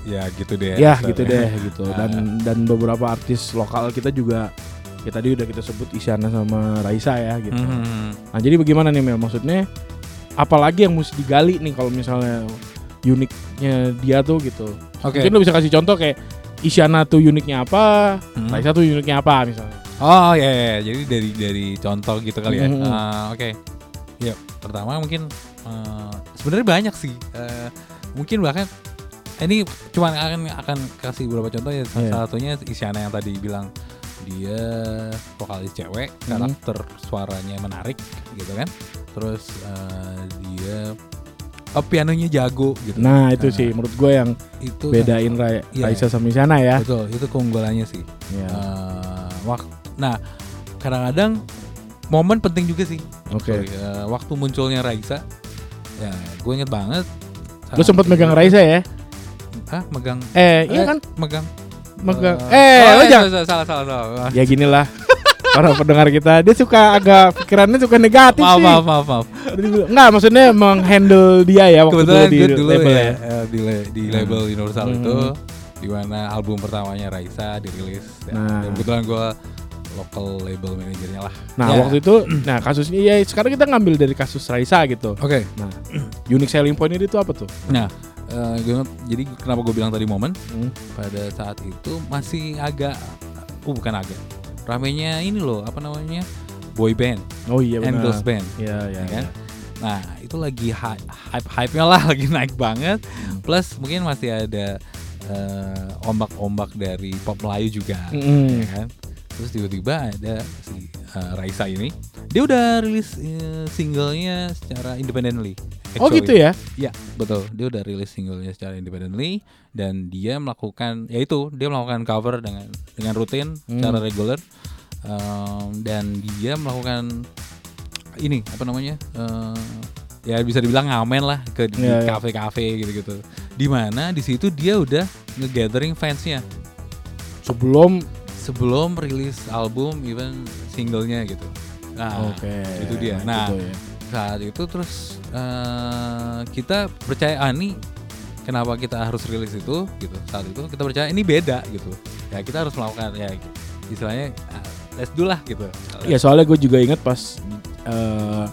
ya 0.00 0.22
gitu 0.32 0.56
deh. 0.56 0.80
ya 0.80 0.96
Asher 0.96 1.12
gitu 1.12 1.22
deh 1.28 1.48
gitu. 1.60 1.84
Ah. 1.92 1.96
Dan 2.08 2.40
dan 2.40 2.58
beberapa 2.64 3.04
artis 3.06 3.52
lokal 3.52 3.92
kita 3.92 4.08
juga 4.08 4.48
ya 5.00 5.12
tadi 5.12 5.32
udah 5.32 5.44
kita 5.44 5.60
sebut 5.60 5.88
Isyana 5.92 6.28
sama 6.28 6.80
Raisa 6.80 7.16
ya 7.16 7.36
gitu. 7.38 7.56
Mhm. 7.56 8.32
Nah, 8.32 8.40
jadi 8.40 8.56
bagaimana 8.56 8.88
nih 8.88 9.00
Mel? 9.00 9.16
Maksudnya 9.16 9.64
apalagi 10.34 10.88
yang 10.88 10.96
mesti 10.96 11.16
digali 11.16 11.56
nih 11.56 11.72
kalau 11.72 11.88
misalnya 11.88 12.44
uniknya 13.02 13.96
dia 13.96 14.20
tuh 14.20 14.36
gitu. 14.40 14.68
Oke. 15.00 15.20
Mungkin 15.20 15.32
lo 15.32 15.40
bisa 15.40 15.52
kasih 15.52 15.72
contoh 15.72 15.96
kayak 15.96 16.16
Isyana 16.60 17.08
tuh 17.08 17.24
uniknya 17.24 17.64
apa, 17.64 18.16
Mhm. 18.36 18.52
Raisa 18.52 18.76
tuh 18.76 18.84
uniknya 18.84 19.24
apa 19.24 19.48
misalnya. 19.48 19.78
Oh 20.00 20.32
iya, 20.32 20.48
iya, 20.48 20.52
iya. 20.52 20.76
jadi 20.84 21.00
dari 21.08 21.30
dari 21.32 21.66
contoh 21.76 22.16
gitu 22.20 22.40
kali 22.40 22.56
ya. 22.60 22.68
Mhm. 22.68 22.84
Ah, 22.84 23.32
Oke, 23.32 23.56
ya 24.20 24.32
pertama 24.60 25.00
mungkin 25.00 25.24
eh, 25.60 26.12
sebenarnya 26.36 26.66
banyak 26.68 26.94
sih. 26.96 27.12
Eh, 27.32 27.68
mungkin 28.12 28.44
bahkan 28.44 28.68
ini 29.40 29.64
cuma 29.88 30.12
akan 30.12 30.52
akan 30.52 30.78
kasih 31.00 31.24
beberapa 31.28 31.48
contoh 31.48 31.72
ya. 31.72 31.84
Iya. 31.84 32.12
Salah 32.12 32.26
satunya 32.28 32.52
Isyana 32.60 33.08
yang 33.08 33.12
tadi 33.12 33.32
bilang 33.40 33.72
dia 34.28 34.60
vokalis 35.40 35.72
cewek, 35.72 36.12
Mhm. 36.12 36.28
karakter 36.28 36.76
suaranya 37.08 37.56
menarik 37.56 37.96
gitu 38.36 38.52
kan. 38.52 38.68
Terus 39.16 39.48
eh, 39.64 40.20
dia 40.44 40.92
oh, 41.72 41.82
pianonya 41.82 42.26
jago 42.26 42.74
gitu. 42.80 42.96
Nah 42.96 43.30
itu 43.30 43.46
Nah, 43.46 43.54
sih 43.54 43.68
menurut 43.70 43.92
gue 43.92 44.10
yang 44.12 44.28
itu 44.58 44.86
bedain 44.88 45.32
Ra- 45.34 45.62
Iya. 45.70 45.84
Raisa 45.86 46.06
sama 46.06 46.26
Isyana 46.26 46.58
ya. 46.58 46.78
Betul, 46.78 47.08
itu 47.08 47.26
keunggulannya 47.26 47.84
sih. 47.84 48.02
Ya. 48.32 48.48
Eh, 48.48 49.28
wak- 49.44 49.68
nah 49.94 50.16
kadang-kadang 50.76 51.42
momen 52.08 52.38
penting 52.38 52.64
juga 52.64 52.82
sih 52.84 52.96
Oke. 53.30 53.52
Sorry, 53.54 53.68
eh, 53.68 54.04
waktu 54.04 54.32
munculnya 54.32 54.80
Raisa 54.80 55.20
ya 55.96 56.08
gue 56.38 56.52
inget 56.54 56.66
banget 56.66 57.04
Lu 57.70 57.82
sempat 57.82 58.04
megang 58.04 58.32
Raisa 58.32 58.58
ya? 58.58 58.80
Hah, 59.68 59.84
megang 59.88 60.18
Eh, 60.32 60.66
iya 60.66 60.82
Eh, 60.82 60.86
kan? 60.86 60.98
megang 61.14 61.44
megang. 62.00 62.34
Eh, 62.48 62.56
Eh, 62.56 62.80
oh, 62.82 62.92
lo 62.92 63.02
iya, 63.02 63.10
jangan. 63.12 63.28
salah, 63.28 63.44
salah, 63.44 63.64
salah, 63.64 63.84
salah. 63.84 64.30
Ya 64.32 64.42
gini 64.42 64.64
lah. 64.64 64.88
Para 65.52 65.74
pendengar 65.74 66.08
kita, 66.08 66.40
dia 66.40 66.54
suka 66.54 66.96
agak 66.96 67.36
pikirannya 67.36 67.76
suka 67.76 67.94
negatif 67.94 68.40
Maaf, 68.40 68.56
sih. 68.56 68.64
maaf, 68.64 68.82
maaf, 68.82 69.04
maaf. 69.04 69.26
Enggak, 69.56 70.08
maksudnya 70.10 70.44
menghandle 70.50 71.42
dia 71.42 71.66
ya 71.68 71.82
waktu 71.82 72.02
Kebetulan 72.02 72.22
dulu 72.22 72.30
di 72.30 72.54
dulu 72.54 72.68
label 72.68 72.92
ya, 72.92 73.00
ya. 73.00 73.12
eh, 73.12 73.44
di, 73.46 73.58
di 73.90 74.02
Hmm. 74.02 74.14
label 74.14 74.40
Universal 74.48 74.86
Hmm. 74.86 74.96
itu 74.96 75.14
di 75.80 75.88
mana 75.88 76.18
album 76.28 76.56
pertamanya 76.56 77.08
Raisa 77.08 77.56
dirilis. 77.58 78.04
Ya, 78.24 78.34
Nah. 78.34 78.60
dan 78.60 78.70
kebetulan 78.72 79.02
gue 79.02 79.26
local 79.92 80.26
label 80.40 80.70
manajernya 80.76 81.20
lah. 81.20 81.34
Nah, 81.56 81.66
Ya. 81.66 81.76
waktu 81.80 81.96
itu 81.98 82.14
nah 82.40 82.58
kasusnya 82.58 83.00
ya 83.00 83.14
sekarang 83.20 83.50
kita 83.50 83.66
ngambil 83.66 83.94
dari 83.96 84.14
kasus 84.14 84.44
Raisa 84.46 84.84
gitu. 84.86 85.16
Oke. 85.16 85.42
Nah, 85.56 85.70
unique 86.26 86.48
selling 86.48 86.74
point 86.74 86.92
itu 86.92 87.16
apa 87.16 87.32
tuh? 87.32 87.48
Nah, 87.66 87.90
gue- 88.56 88.86
jadi 89.08 89.22
kenapa 89.34 89.60
gue 89.62 89.74
bilang 89.74 89.90
tadi 89.90 90.06
momen 90.06 90.30
Hmm. 90.52 90.70
pada 90.94 91.26
saat 91.30 91.58
itu 91.60 91.98
masih 92.06 92.54
agak, 92.56 92.94
uh 93.64 93.74
bukan 93.74 93.90
agak, 93.92 94.20
ramenya 94.62 95.18
ini 95.18 95.42
loh 95.42 95.66
apa 95.66 95.82
namanya 95.82 96.22
boy 96.70 96.94
band, 96.94 97.18
Oh 97.50 97.58
iya 97.58 97.82
benar. 97.82 98.14
band. 98.22 98.46
Iya, 98.56 98.76
iya, 98.86 99.00
ya 99.02 99.04
kan? 99.10 99.24
iya. 99.26 99.39
Nah 99.80 100.00
itu 100.20 100.36
lagi 100.36 100.68
hype 100.70 101.04
hype 101.08 101.48
hype 101.48 101.72
nya 101.72 101.84
lah 101.88 102.02
lagi 102.12 102.28
naik 102.28 102.54
banget. 102.54 103.00
Hmm. 103.04 103.40
Plus 103.40 103.76
mungkin 103.80 104.04
masih 104.04 104.46
ada 104.46 104.76
eh, 105.26 105.88
ombak-ombak 106.04 106.76
dari 106.76 107.12
pop 107.20 107.40
Melayu 107.40 107.80
juga, 107.80 107.98
Mm-mm. 108.12 108.60
ya 108.60 108.68
kan? 108.68 108.86
Terus 109.30 109.50
tiba-tiba 109.50 110.12
ada 110.12 110.34
si 110.64 110.84
eh, 110.92 111.32
Raisa 111.34 111.64
ini, 111.64 111.88
dia 112.28 112.44
udah 112.44 112.84
rilis 112.84 113.16
eh, 113.16 113.64
singlenya 113.72 114.52
secara 114.52 115.00
independently. 115.00 115.56
Oh 115.98 116.06
actually. 116.06 116.22
gitu 116.22 116.32
ya? 116.38 116.50
Iya 116.78 116.92
betul. 117.18 117.48
Dia 117.50 117.66
udah 117.66 117.82
rilis 117.82 118.14
singlenya 118.14 118.52
secara 118.54 118.78
independently 118.78 119.42
dan 119.74 120.06
dia 120.06 120.38
melakukan, 120.38 121.10
yaitu 121.10 121.50
dia 121.50 121.66
melakukan 121.66 122.06
cover 122.06 122.38
dengan 122.38 122.68
dengan 122.94 123.14
rutin, 123.16 123.56
Hmm. 123.66 123.80
secara 123.80 123.98
regular 123.98 124.38
Um, 125.00 125.80
dan 125.80 126.20
dia 126.20 126.60
melakukan 126.60 127.24
ini 128.18 128.42
apa 128.50 128.62
namanya? 128.64 128.94
eh, 129.14 129.60
ya 130.20 130.36
bisa 130.42 130.58
dibilang 130.58 130.84
ngamen 130.84 131.22
lah 131.24 131.40
ke 131.54 131.64
di 131.66 131.80
Iya, 131.80 132.04
iya. 132.04 132.08
kafe-kafe 132.10 132.82
gitu-gitu. 132.82 133.20
Di 133.54 133.66
mana 133.66 134.10
di 134.10 134.20
situ 134.20 134.50
dia 134.50 134.76
udah 134.76 135.04
nge-gathering 135.38 135.94
fansnya 135.94 136.42
Sebelum 137.40 138.02
sebelum 138.36 138.96
rilis 138.96 139.48
album 139.48 140.00
even 140.04 140.44
singlenya 140.70 141.24
gitu. 141.24 141.46
Nah, 141.96 142.32
Oke. 142.32 142.50
itu 142.84 142.94
dia. 142.96 143.20
Nah, 143.22 143.48
gitu 143.48 143.60
ya. 143.60 143.74
saat 144.08 144.40
itu 144.40 144.62
terus 144.64 145.20
eh, 145.30 146.40
kita 146.50 146.88
percaya 147.00 147.38
ah 147.38 147.50
ini 147.50 147.76
kenapa 148.42 148.74
kita 148.74 148.96
harus 148.98 149.22
rilis 149.24 149.54
itu 149.54 149.86
gitu 150.00 150.16
saat 150.26 150.42
itu 150.42 150.66
kita 150.66 150.82
percaya 150.82 151.06
ini 151.06 151.22
beda 151.22 151.62
gitu 151.70 151.92
ya 152.28 152.42
kita 152.42 152.66
harus 152.66 152.74
melakukan 152.74 153.14
ya 153.14 153.30
istilahnya 153.86 154.34
ah, 154.50 154.64
let's 154.96 155.12
do 155.14 155.22
lah 155.22 155.38
gitu 155.44 155.62
Ya 156.04 156.16
soalnya 156.16 156.42
gue 156.42 156.58
juga 156.58 156.80
ingat 156.80 156.98
pas 156.98 157.38
eh, 157.82 158.44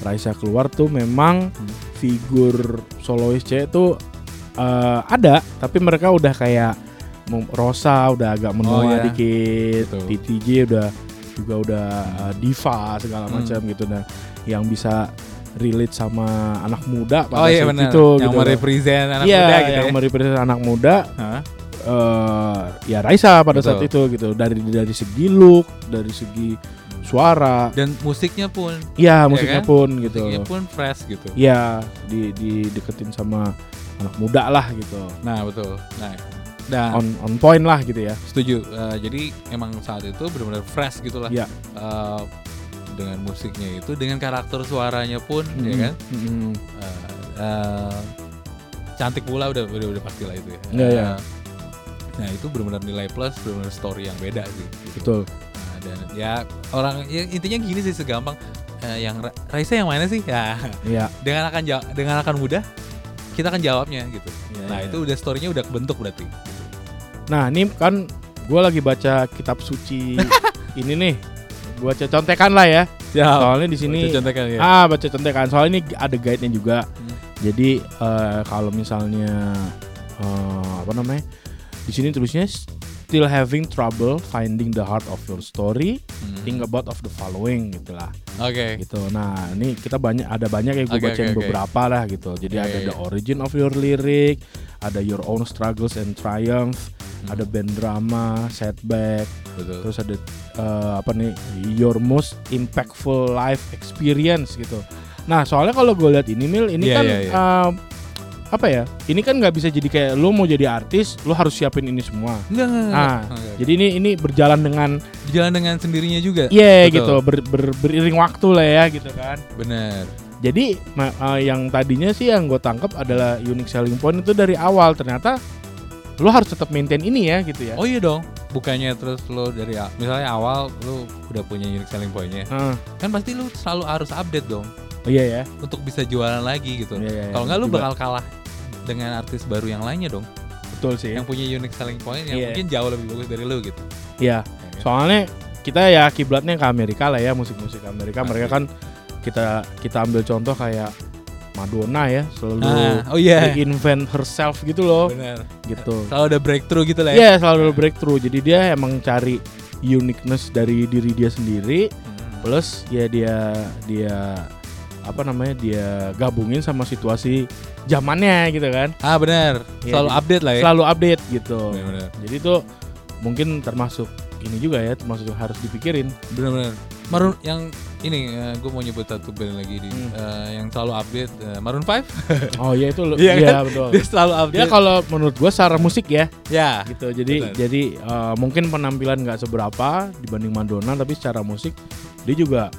Raisa 0.00 0.32
keluar 0.32 0.66
tuh 0.66 0.86
memang 0.86 1.48
Hmm. 1.48 1.70
figur 1.96 2.80
solois 2.98 3.42
cewek 3.42 3.68
tuh 3.68 3.96
eh, 4.52 5.00
ada, 5.06 5.40
tapi 5.58 5.78
mereka 5.78 6.08
udah 6.08 6.32
kayak 6.32 6.74
Rosa 7.48 8.10
udah 8.10 8.34
agak 8.34 8.50
menua 8.50 8.76
Oh, 8.76 8.82
iya. 8.84 9.06
dikit, 9.06 9.86
Betul. 9.86 10.06
Udah 10.66 10.88
juga 11.32 11.54
udah 11.56 11.88
eh, 12.26 12.34
diva 12.36 12.78
segala 12.96 13.24
Hmm. 13.24 13.34
macam 13.38 13.58
gitu 13.64 13.84
nah 13.86 14.02
yang 14.44 14.64
bisa 14.64 15.08
relate 15.56 15.90
sama 15.90 16.26
anak 16.60 16.82
muda 16.86 17.26
pada 17.26 17.42
oh 17.42 17.48
iya 17.48 17.62
saat 17.62 17.70
benar 17.70 17.90
itu 17.90 18.06
yang 18.18 18.30
gitu. 18.30 18.38
merepresent 18.38 19.08
anak 19.10 19.24
Iya, 19.26 19.38
muda 19.38 19.56
gitu 19.58 19.70
yang 19.70 19.86
ya 19.86 19.92
merepresent 19.92 20.36
anak 20.38 20.58
muda 20.60 20.96
ya 22.86 22.98
Raisa 23.00 23.32
pada 23.40 23.60
saat 23.60 23.80
itu 23.80 24.00
Betul. 24.00 24.12
gitu 24.14 24.28
dari 24.32 24.60
dari 24.62 24.94
segi 24.94 25.26
look 25.26 25.66
dari 25.86 26.12
segi 26.12 26.54
suara. 27.02 27.72
Dan 27.72 27.96
musiknya 28.00 28.46
pun. 28.46 28.76
Ya 28.94 29.24
musiknya 29.26 29.60
kan? 29.60 29.68
pun 29.68 29.88
gitu. 29.98 30.20
musiknya 30.20 30.42
pun 30.44 30.60
fresh 30.66 31.00
gitu. 31.06 31.28
Ya 31.34 31.80
di 32.06 32.30
di 32.32 32.68
deketin 32.70 33.10
sama 33.10 33.52
anak 33.98 34.14
muda 34.16 34.48
lah 34.48 34.66
gitu. 34.70 35.00
Nah 35.20 35.42
betul. 35.42 35.76
Nah 35.98 36.12
nah. 36.68 36.88
On 36.94 37.06
on 37.20 37.34
point 37.36 37.62
lah 37.62 37.82
gitu 37.82 37.98
ya. 38.00 38.14
Setuju. 38.26 38.62
Eh, 38.62 38.96
jadi 39.02 39.22
emang 39.50 39.74
saat 39.80 40.02
itu 40.02 40.24
benar-benar 40.28 40.62
fresh 40.62 41.00
gitu 41.00 41.18
lah. 41.18 41.28
Iya. 41.28 41.46
Eh, 41.74 42.22
dengan 42.94 43.22
musiknya 43.24 43.80
itu 43.80 43.96
dengan 43.96 44.20
karakter 44.20 44.60
suaranya 44.62 45.18
pun 45.18 45.46
ya 45.58 45.72
Mm, 45.72 45.80
kan? 45.80 45.94
Mm, 46.12 46.50
Eh, 46.78 47.06
eh, 47.38 47.98
cantik 48.94 49.24
pula 49.24 49.48
udah 49.48 49.64
udah 49.64 49.88
udah 49.88 50.02
pasti 50.04 50.28
lah 50.28 50.36
itu 50.36 50.48
ya. 50.52 50.60
Iya, 50.70 50.86
iya. 50.88 51.04
Eh, 51.10 51.18
Nah 52.18 52.28
itu 52.28 52.52
benar-benar 52.52 52.84
nilai 52.84 53.08
plus, 53.08 53.32
benar-benar 53.40 53.72
story 53.72 54.04
yang 54.04 54.18
beda 54.20 54.44
sih. 54.44 54.66
gitu. 54.84 54.96
betul 55.00 55.20
dan 55.80 55.96
ya 56.12 56.44
orang 56.70 57.04
ya, 57.06 57.24
intinya 57.26 57.58
gini 57.58 57.80
sih 57.80 57.92
segampang 57.92 58.36
eh, 58.80 59.02
yang 59.02 59.18
Ra- 59.18 59.34
Raisa 59.48 59.74
yang 59.74 59.88
mana 59.88 60.04
sih? 60.04 60.20
Ya 60.22 60.56
ya 60.84 61.04
dengan 61.24 61.48
akan 61.48 61.62
jawab 61.64 61.84
dengan 61.92 62.16
akan 62.20 62.34
mudah 62.36 62.62
kita 63.32 63.48
akan 63.48 63.62
jawabnya 63.62 64.04
gitu. 64.10 64.28
Iya, 64.52 64.64
nah 64.68 64.78
iya. 64.80 64.88
itu 64.88 64.96
udah 65.00 65.16
storynya 65.16 65.48
udah 65.48 65.64
kebentuk 65.64 65.96
berarti. 65.96 66.24
Gitu. 66.24 66.38
nah 67.30 67.46
ini 67.46 67.70
kan 67.70 68.10
gue 68.44 68.60
lagi 68.60 68.82
baca 68.82 69.24
kitab 69.30 69.62
suci 69.62 70.18
ini 70.80 70.92
nih 70.92 71.14
gue 71.78 71.86
baca 71.86 72.04
contekan 72.04 72.50
lah 72.50 72.66
ya 72.66 72.82
soalnya 73.10 73.66
di 73.66 73.78
sini 73.78 74.10
contohkan 74.10 74.50
ya. 74.50 74.58
ah 74.58 74.84
baca 74.84 75.06
contekan 75.06 75.46
soalnya 75.46 75.78
ini 75.78 75.80
ada 75.94 76.14
guide 76.14 76.42
nya 76.42 76.50
juga 76.50 76.78
Hmm. 76.90 77.14
jadi 77.40 77.70
eh, 77.80 78.40
kalau 78.44 78.68
misalnya 78.68 79.54
eh, 80.18 80.74
apa 80.82 80.92
namanya 80.92 81.22
di 81.86 81.92
sini 81.94 82.10
tulisnya 82.10 82.44
still 83.10 83.26
having 83.26 83.66
trouble 83.66 84.22
finding 84.22 84.70
the 84.70 84.80
heart 84.80 85.02
of 85.10 85.18
your 85.26 85.42
story 85.42 85.98
Hmm. 86.22 86.36
think 86.46 86.58
about 86.60 86.86
of 86.86 86.94
the 87.02 87.10
following 87.10 87.74
gitulah 87.74 88.06
Oke. 88.38 88.78
gitu 88.78 89.02
nah 89.10 89.34
ini 89.50 89.74
kita 89.74 89.98
banyak 89.98 90.22
ada 90.24 90.46
banyak 90.46 90.74
yang 90.74 90.86
gue 90.86 90.96
Oke, 90.96 91.10
bacain 91.10 91.34
oke. 91.34 91.42
beberapa 91.42 91.82
lah 91.90 92.06
gitu 92.06 92.38
jadi 92.38 92.54
Iya, 92.54 92.62
ada 92.62 92.78
iya, 92.78 92.86
the 92.86 92.94
iya. 92.94 93.02
origin 93.02 93.38
of 93.40 93.50
your 93.52 93.72
lyric 93.72 94.38
ada 94.78 95.00
your 95.00 95.20
own 95.24 95.42
struggles 95.42 95.98
and 95.98 96.14
triumph 96.14 96.94
Hmm. 97.20 97.36
ada 97.36 97.44
band 97.44 97.68
drama 97.74 98.24
setback 98.48 99.28
Betul. 99.52 99.84
terus 99.84 99.96
ada 99.98 100.16
eh, 100.56 100.92
apa 100.96 101.12
nih 101.12 101.36
your 101.68 102.00
most 102.00 102.40
impactful 102.48 103.28
life 103.28 103.60
experience 103.74 104.56
gitu 104.56 104.80
nah 105.26 105.44
soalnya 105.44 105.74
kalau 105.74 105.92
gue 105.92 106.08
lihat 106.10 106.24
ini 106.26 106.48
mil 106.48 106.66
ini 106.66 106.88
Iya, 106.88 106.96
kan 106.96 107.04
iya, 107.04 107.18
iya. 107.20 107.30
eh, 107.30 107.68
apa 108.50 108.66
ya 108.66 108.82
ini 109.06 109.22
kan 109.22 109.38
nggak 109.38 109.54
bisa 109.54 109.70
jadi 109.70 109.86
kayak 109.86 110.12
lo 110.18 110.34
mau 110.34 110.42
jadi 110.42 110.66
artis 110.66 111.14
lo 111.22 111.30
harus 111.32 111.54
siapin 111.54 111.86
ini 111.86 112.02
semua 112.02 112.34
Enggak, 112.50 112.66
enggak, 112.66 112.82
enggak. 112.82 112.98
Nah, 112.98 113.18
Enggak. 113.30 113.54
jadi 113.62 113.70
ini 113.78 113.86
ini 113.94 114.10
berjalan 114.18 114.60
dengan 114.60 114.90
jalan 115.30 115.52
dengan 115.54 115.74
sendirinya 115.78 116.18
juga. 116.18 116.44
iya 116.50 116.90
Betul. 116.90 116.94
gitu 116.98 117.14
ber, 117.22 117.36
ber- 117.46 117.76
beriring 117.78 118.18
waktu 118.18 118.46
lah 118.50 118.66
ya 118.66 118.84
gitu 118.90 119.10
kan 119.14 119.38
Bener. 119.54 120.02
jadi 120.42 120.64
eh, 120.74 121.38
yang 121.46 121.70
tadinya 121.70 122.10
sih 122.10 122.34
yang 122.34 122.50
gue 122.50 122.58
tangkap 122.58 122.90
adalah 122.98 123.38
unique 123.38 123.70
selling 123.70 123.94
point 124.02 124.18
itu 124.18 124.34
dari 124.34 124.58
awal 124.58 124.98
ternyata 124.98 125.38
lo 126.20 126.28
harus 126.28 126.50
tetap 126.52 126.68
maintain 126.68 127.00
ini 127.00 127.30
ya 127.32 127.40
gitu 127.40 127.64
ya 127.64 127.78
Oh 127.80 127.88
iya 127.88 127.96
dong. 127.96 128.20
Bukannya 128.50 128.92
terus 128.98 129.22
lo 129.30 129.48
dari 129.54 129.78
misalnya 129.96 130.26
awal 130.28 130.68
lo 130.84 131.06
udah 131.30 131.40
punya 131.46 131.64
unique 131.64 131.88
selling 131.88 132.10
point-nya. 132.12 132.44
Heeh. 132.44 132.74
Kan 132.98 133.08
pasti 133.08 133.32
lo 133.32 133.46
selalu 133.48 133.82
harus 133.88 134.10
update 134.12 134.44
dong 134.50 134.66
oh, 135.00 135.08
iya 135.08 135.24
ya 135.40 135.42
untuk 135.62 135.80
bisa 135.80 136.04
jualan 136.04 136.44
lagi 136.44 136.84
gitu. 136.84 137.00
Iya, 137.00 137.08
iya, 137.08 137.22
iya. 137.30 137.32
Kalau 137.32 137.44
nggak 137.48 137.58
lo 137.62 137.66
bakal 137.72 137.92
kalah 137.96 138.24
dengan 138.90 139.14
artis 139.16 139.46
baru 139.46 139.70
yang 139.70 139.82
lainnya 139.82 140.10
dong. 140.10 140.26
betul 140.70 140.96
sih 140.96 141.12
Yang 141.12 141.26
punya 141.28 141.44
unique 141.46 141.76
selling 141.76 142.00
point 142.00 142.24
yang 142.24 142.36
Iya. 142.36 142.46
mungkin 142.50 142.66
jauh 142.66 142.88
lebih 142.88 143.06
bagus 143.08 143.26
dari 143.28 143.44
lo 143.44 143.60
gitu. 143.60 143.82
Iya, 144.16 144.40
Ya 144.40 144.70
kan? 144.72 144.80
soalnya 144.80 145.20
kita 145.60 145.82
ya 145.86 146.08
kiblatnya 146.08 146.56
ke 146.56 146.64
Amerika 146.64 147.06
lah 147.06 147.20
ya 147.20 147.32
musik-musik 147.32 147.84
Amerika. 147.84 148.24
Pasti. 148.24 148.30
Mereka 148.32 148.46
kan 148.48 148.62
kita 149.20 149.46
kita 149.78 149.96
ambil 150.02 150.24
contoh 150.24 150.56
kayak 150.56 150.88
Madonna 151.52 152.08
ya 152.08 152.24
selalu 152.32 152.64
Ah, 152.64 153.04
oh 153.12 153.20
iya. 153.20 153.52
invent 153.52 154.08
herself 154.08 154.64
gitu 154.64 154.80
loh, 154.80 155.12
Bener. 155.12 155.44
gitu. 155.68 156.08
Selalu 156.08 156.24
ada 156.32 156.38
breakthrough 156.40 156.84
gitu 156.84 157.00
lah 157.04 157.12
ya. 157.12 157.18
Iya 157.18 157.32
selalu 157.36 157.76
breakthrough. 157.76 158.16
Jadi 158.16 158.38
dia 158.40 158.72
emang 158.72 159.04
cari 159.04 159.36
uniqueness 159.82 160.48
dari 160.48 160.88
diri 160.88 161.12
dia 161.12 161.28
sendiri. 161.28 161.92
Hmm. 161.92 162.40
Plus 162.40 162.88
ya 162.88 163.04
dia 163.04 163.52
dia 163.84 164.16
apa 165.02 165.22
namanya 165.22 165.54
dia 165.54 165.88
gabungin 166.14 166.60
sama 166.60 166.82
situasi 166.82 167.48
zamannya 167.84 168.50
gitu 168.50 168.68
kan. 168.68 168.92
Ah 169.00 169.16
bener. 169.16 169.64
Iya, 169.82 169.96
Selalu 169.96 170.10
update 170.10 170.42
lah 170.42 170.52
ya. 170.52 170.62
Selalu 170.62 170.82
update 170.84 171.22
gitu. 171.30 171.60
Bener-bener. 171.70 172.08
Jadi 172.20 172.34
itu 172.36 172.54
mungkin 173.20 173.48
termasuk 173.60 174.08
ini 174.40 174.56
juga 174.56 174.80
ya 174.80 174.92
termasuk 174.94 175.28
harus 175.34 175.56
dipikirin. 175.60 176.08
Bener-bener. 176.32 176.72
Maroon 177.10 177.34
yang 177.42 177.66
ini 178.00 178.32
gue 178.62 178.70
mau 178.70 178.78
nyebut 178.78 179.02
satu 179.02 179.28
band 179.30 179.58
lagi 179.58 179.76
di 179.76 179.90
Hmm. 179.90 180.14
eh, 180.14 180.48
yang 180.56 180.70
selalu 180.70 180.92
update 180.94 181.32
eh, 181.42 181.58
Maroon 181.58 181.82
5 181.82 182.06
Oh 182.62 182.72
iya 182.72 182.86
itu 182.88 183.02
Iya 183.18 183.32
iya 183.34 183.48
kan? 183.50 183.62
betul. 183.66 183.88
dia 183.90 184.04
selalu 184.06 184.30
Dia 184.30 184.40
update. 184.46 184.70
kalau 184.70 184.96
menurut 185.10 185.34
gua 185.34 185.50
secara 185.50 185.76
musik 185.76 186.06
ya 186.06 186.30
ya. 186.46 186.86
gitu. 186.86 187.10
Jadi 187.10 187.34
Benar. 187.42 187.54
jadi 187.58 187.82
eh, 187.98 188.34
mungkin 188.38 188.70
penampilan 188.70 189.18
nggak 189.20 189.42
seberapa 189.42 190.06
dibanding 190.16 190.54
Madonna 190.54 190.94
tapi 190.94 191.12
secara 191.12 191.42
musik 191.42 191.74
dia 192.22 192.36
juga 192.36 192.70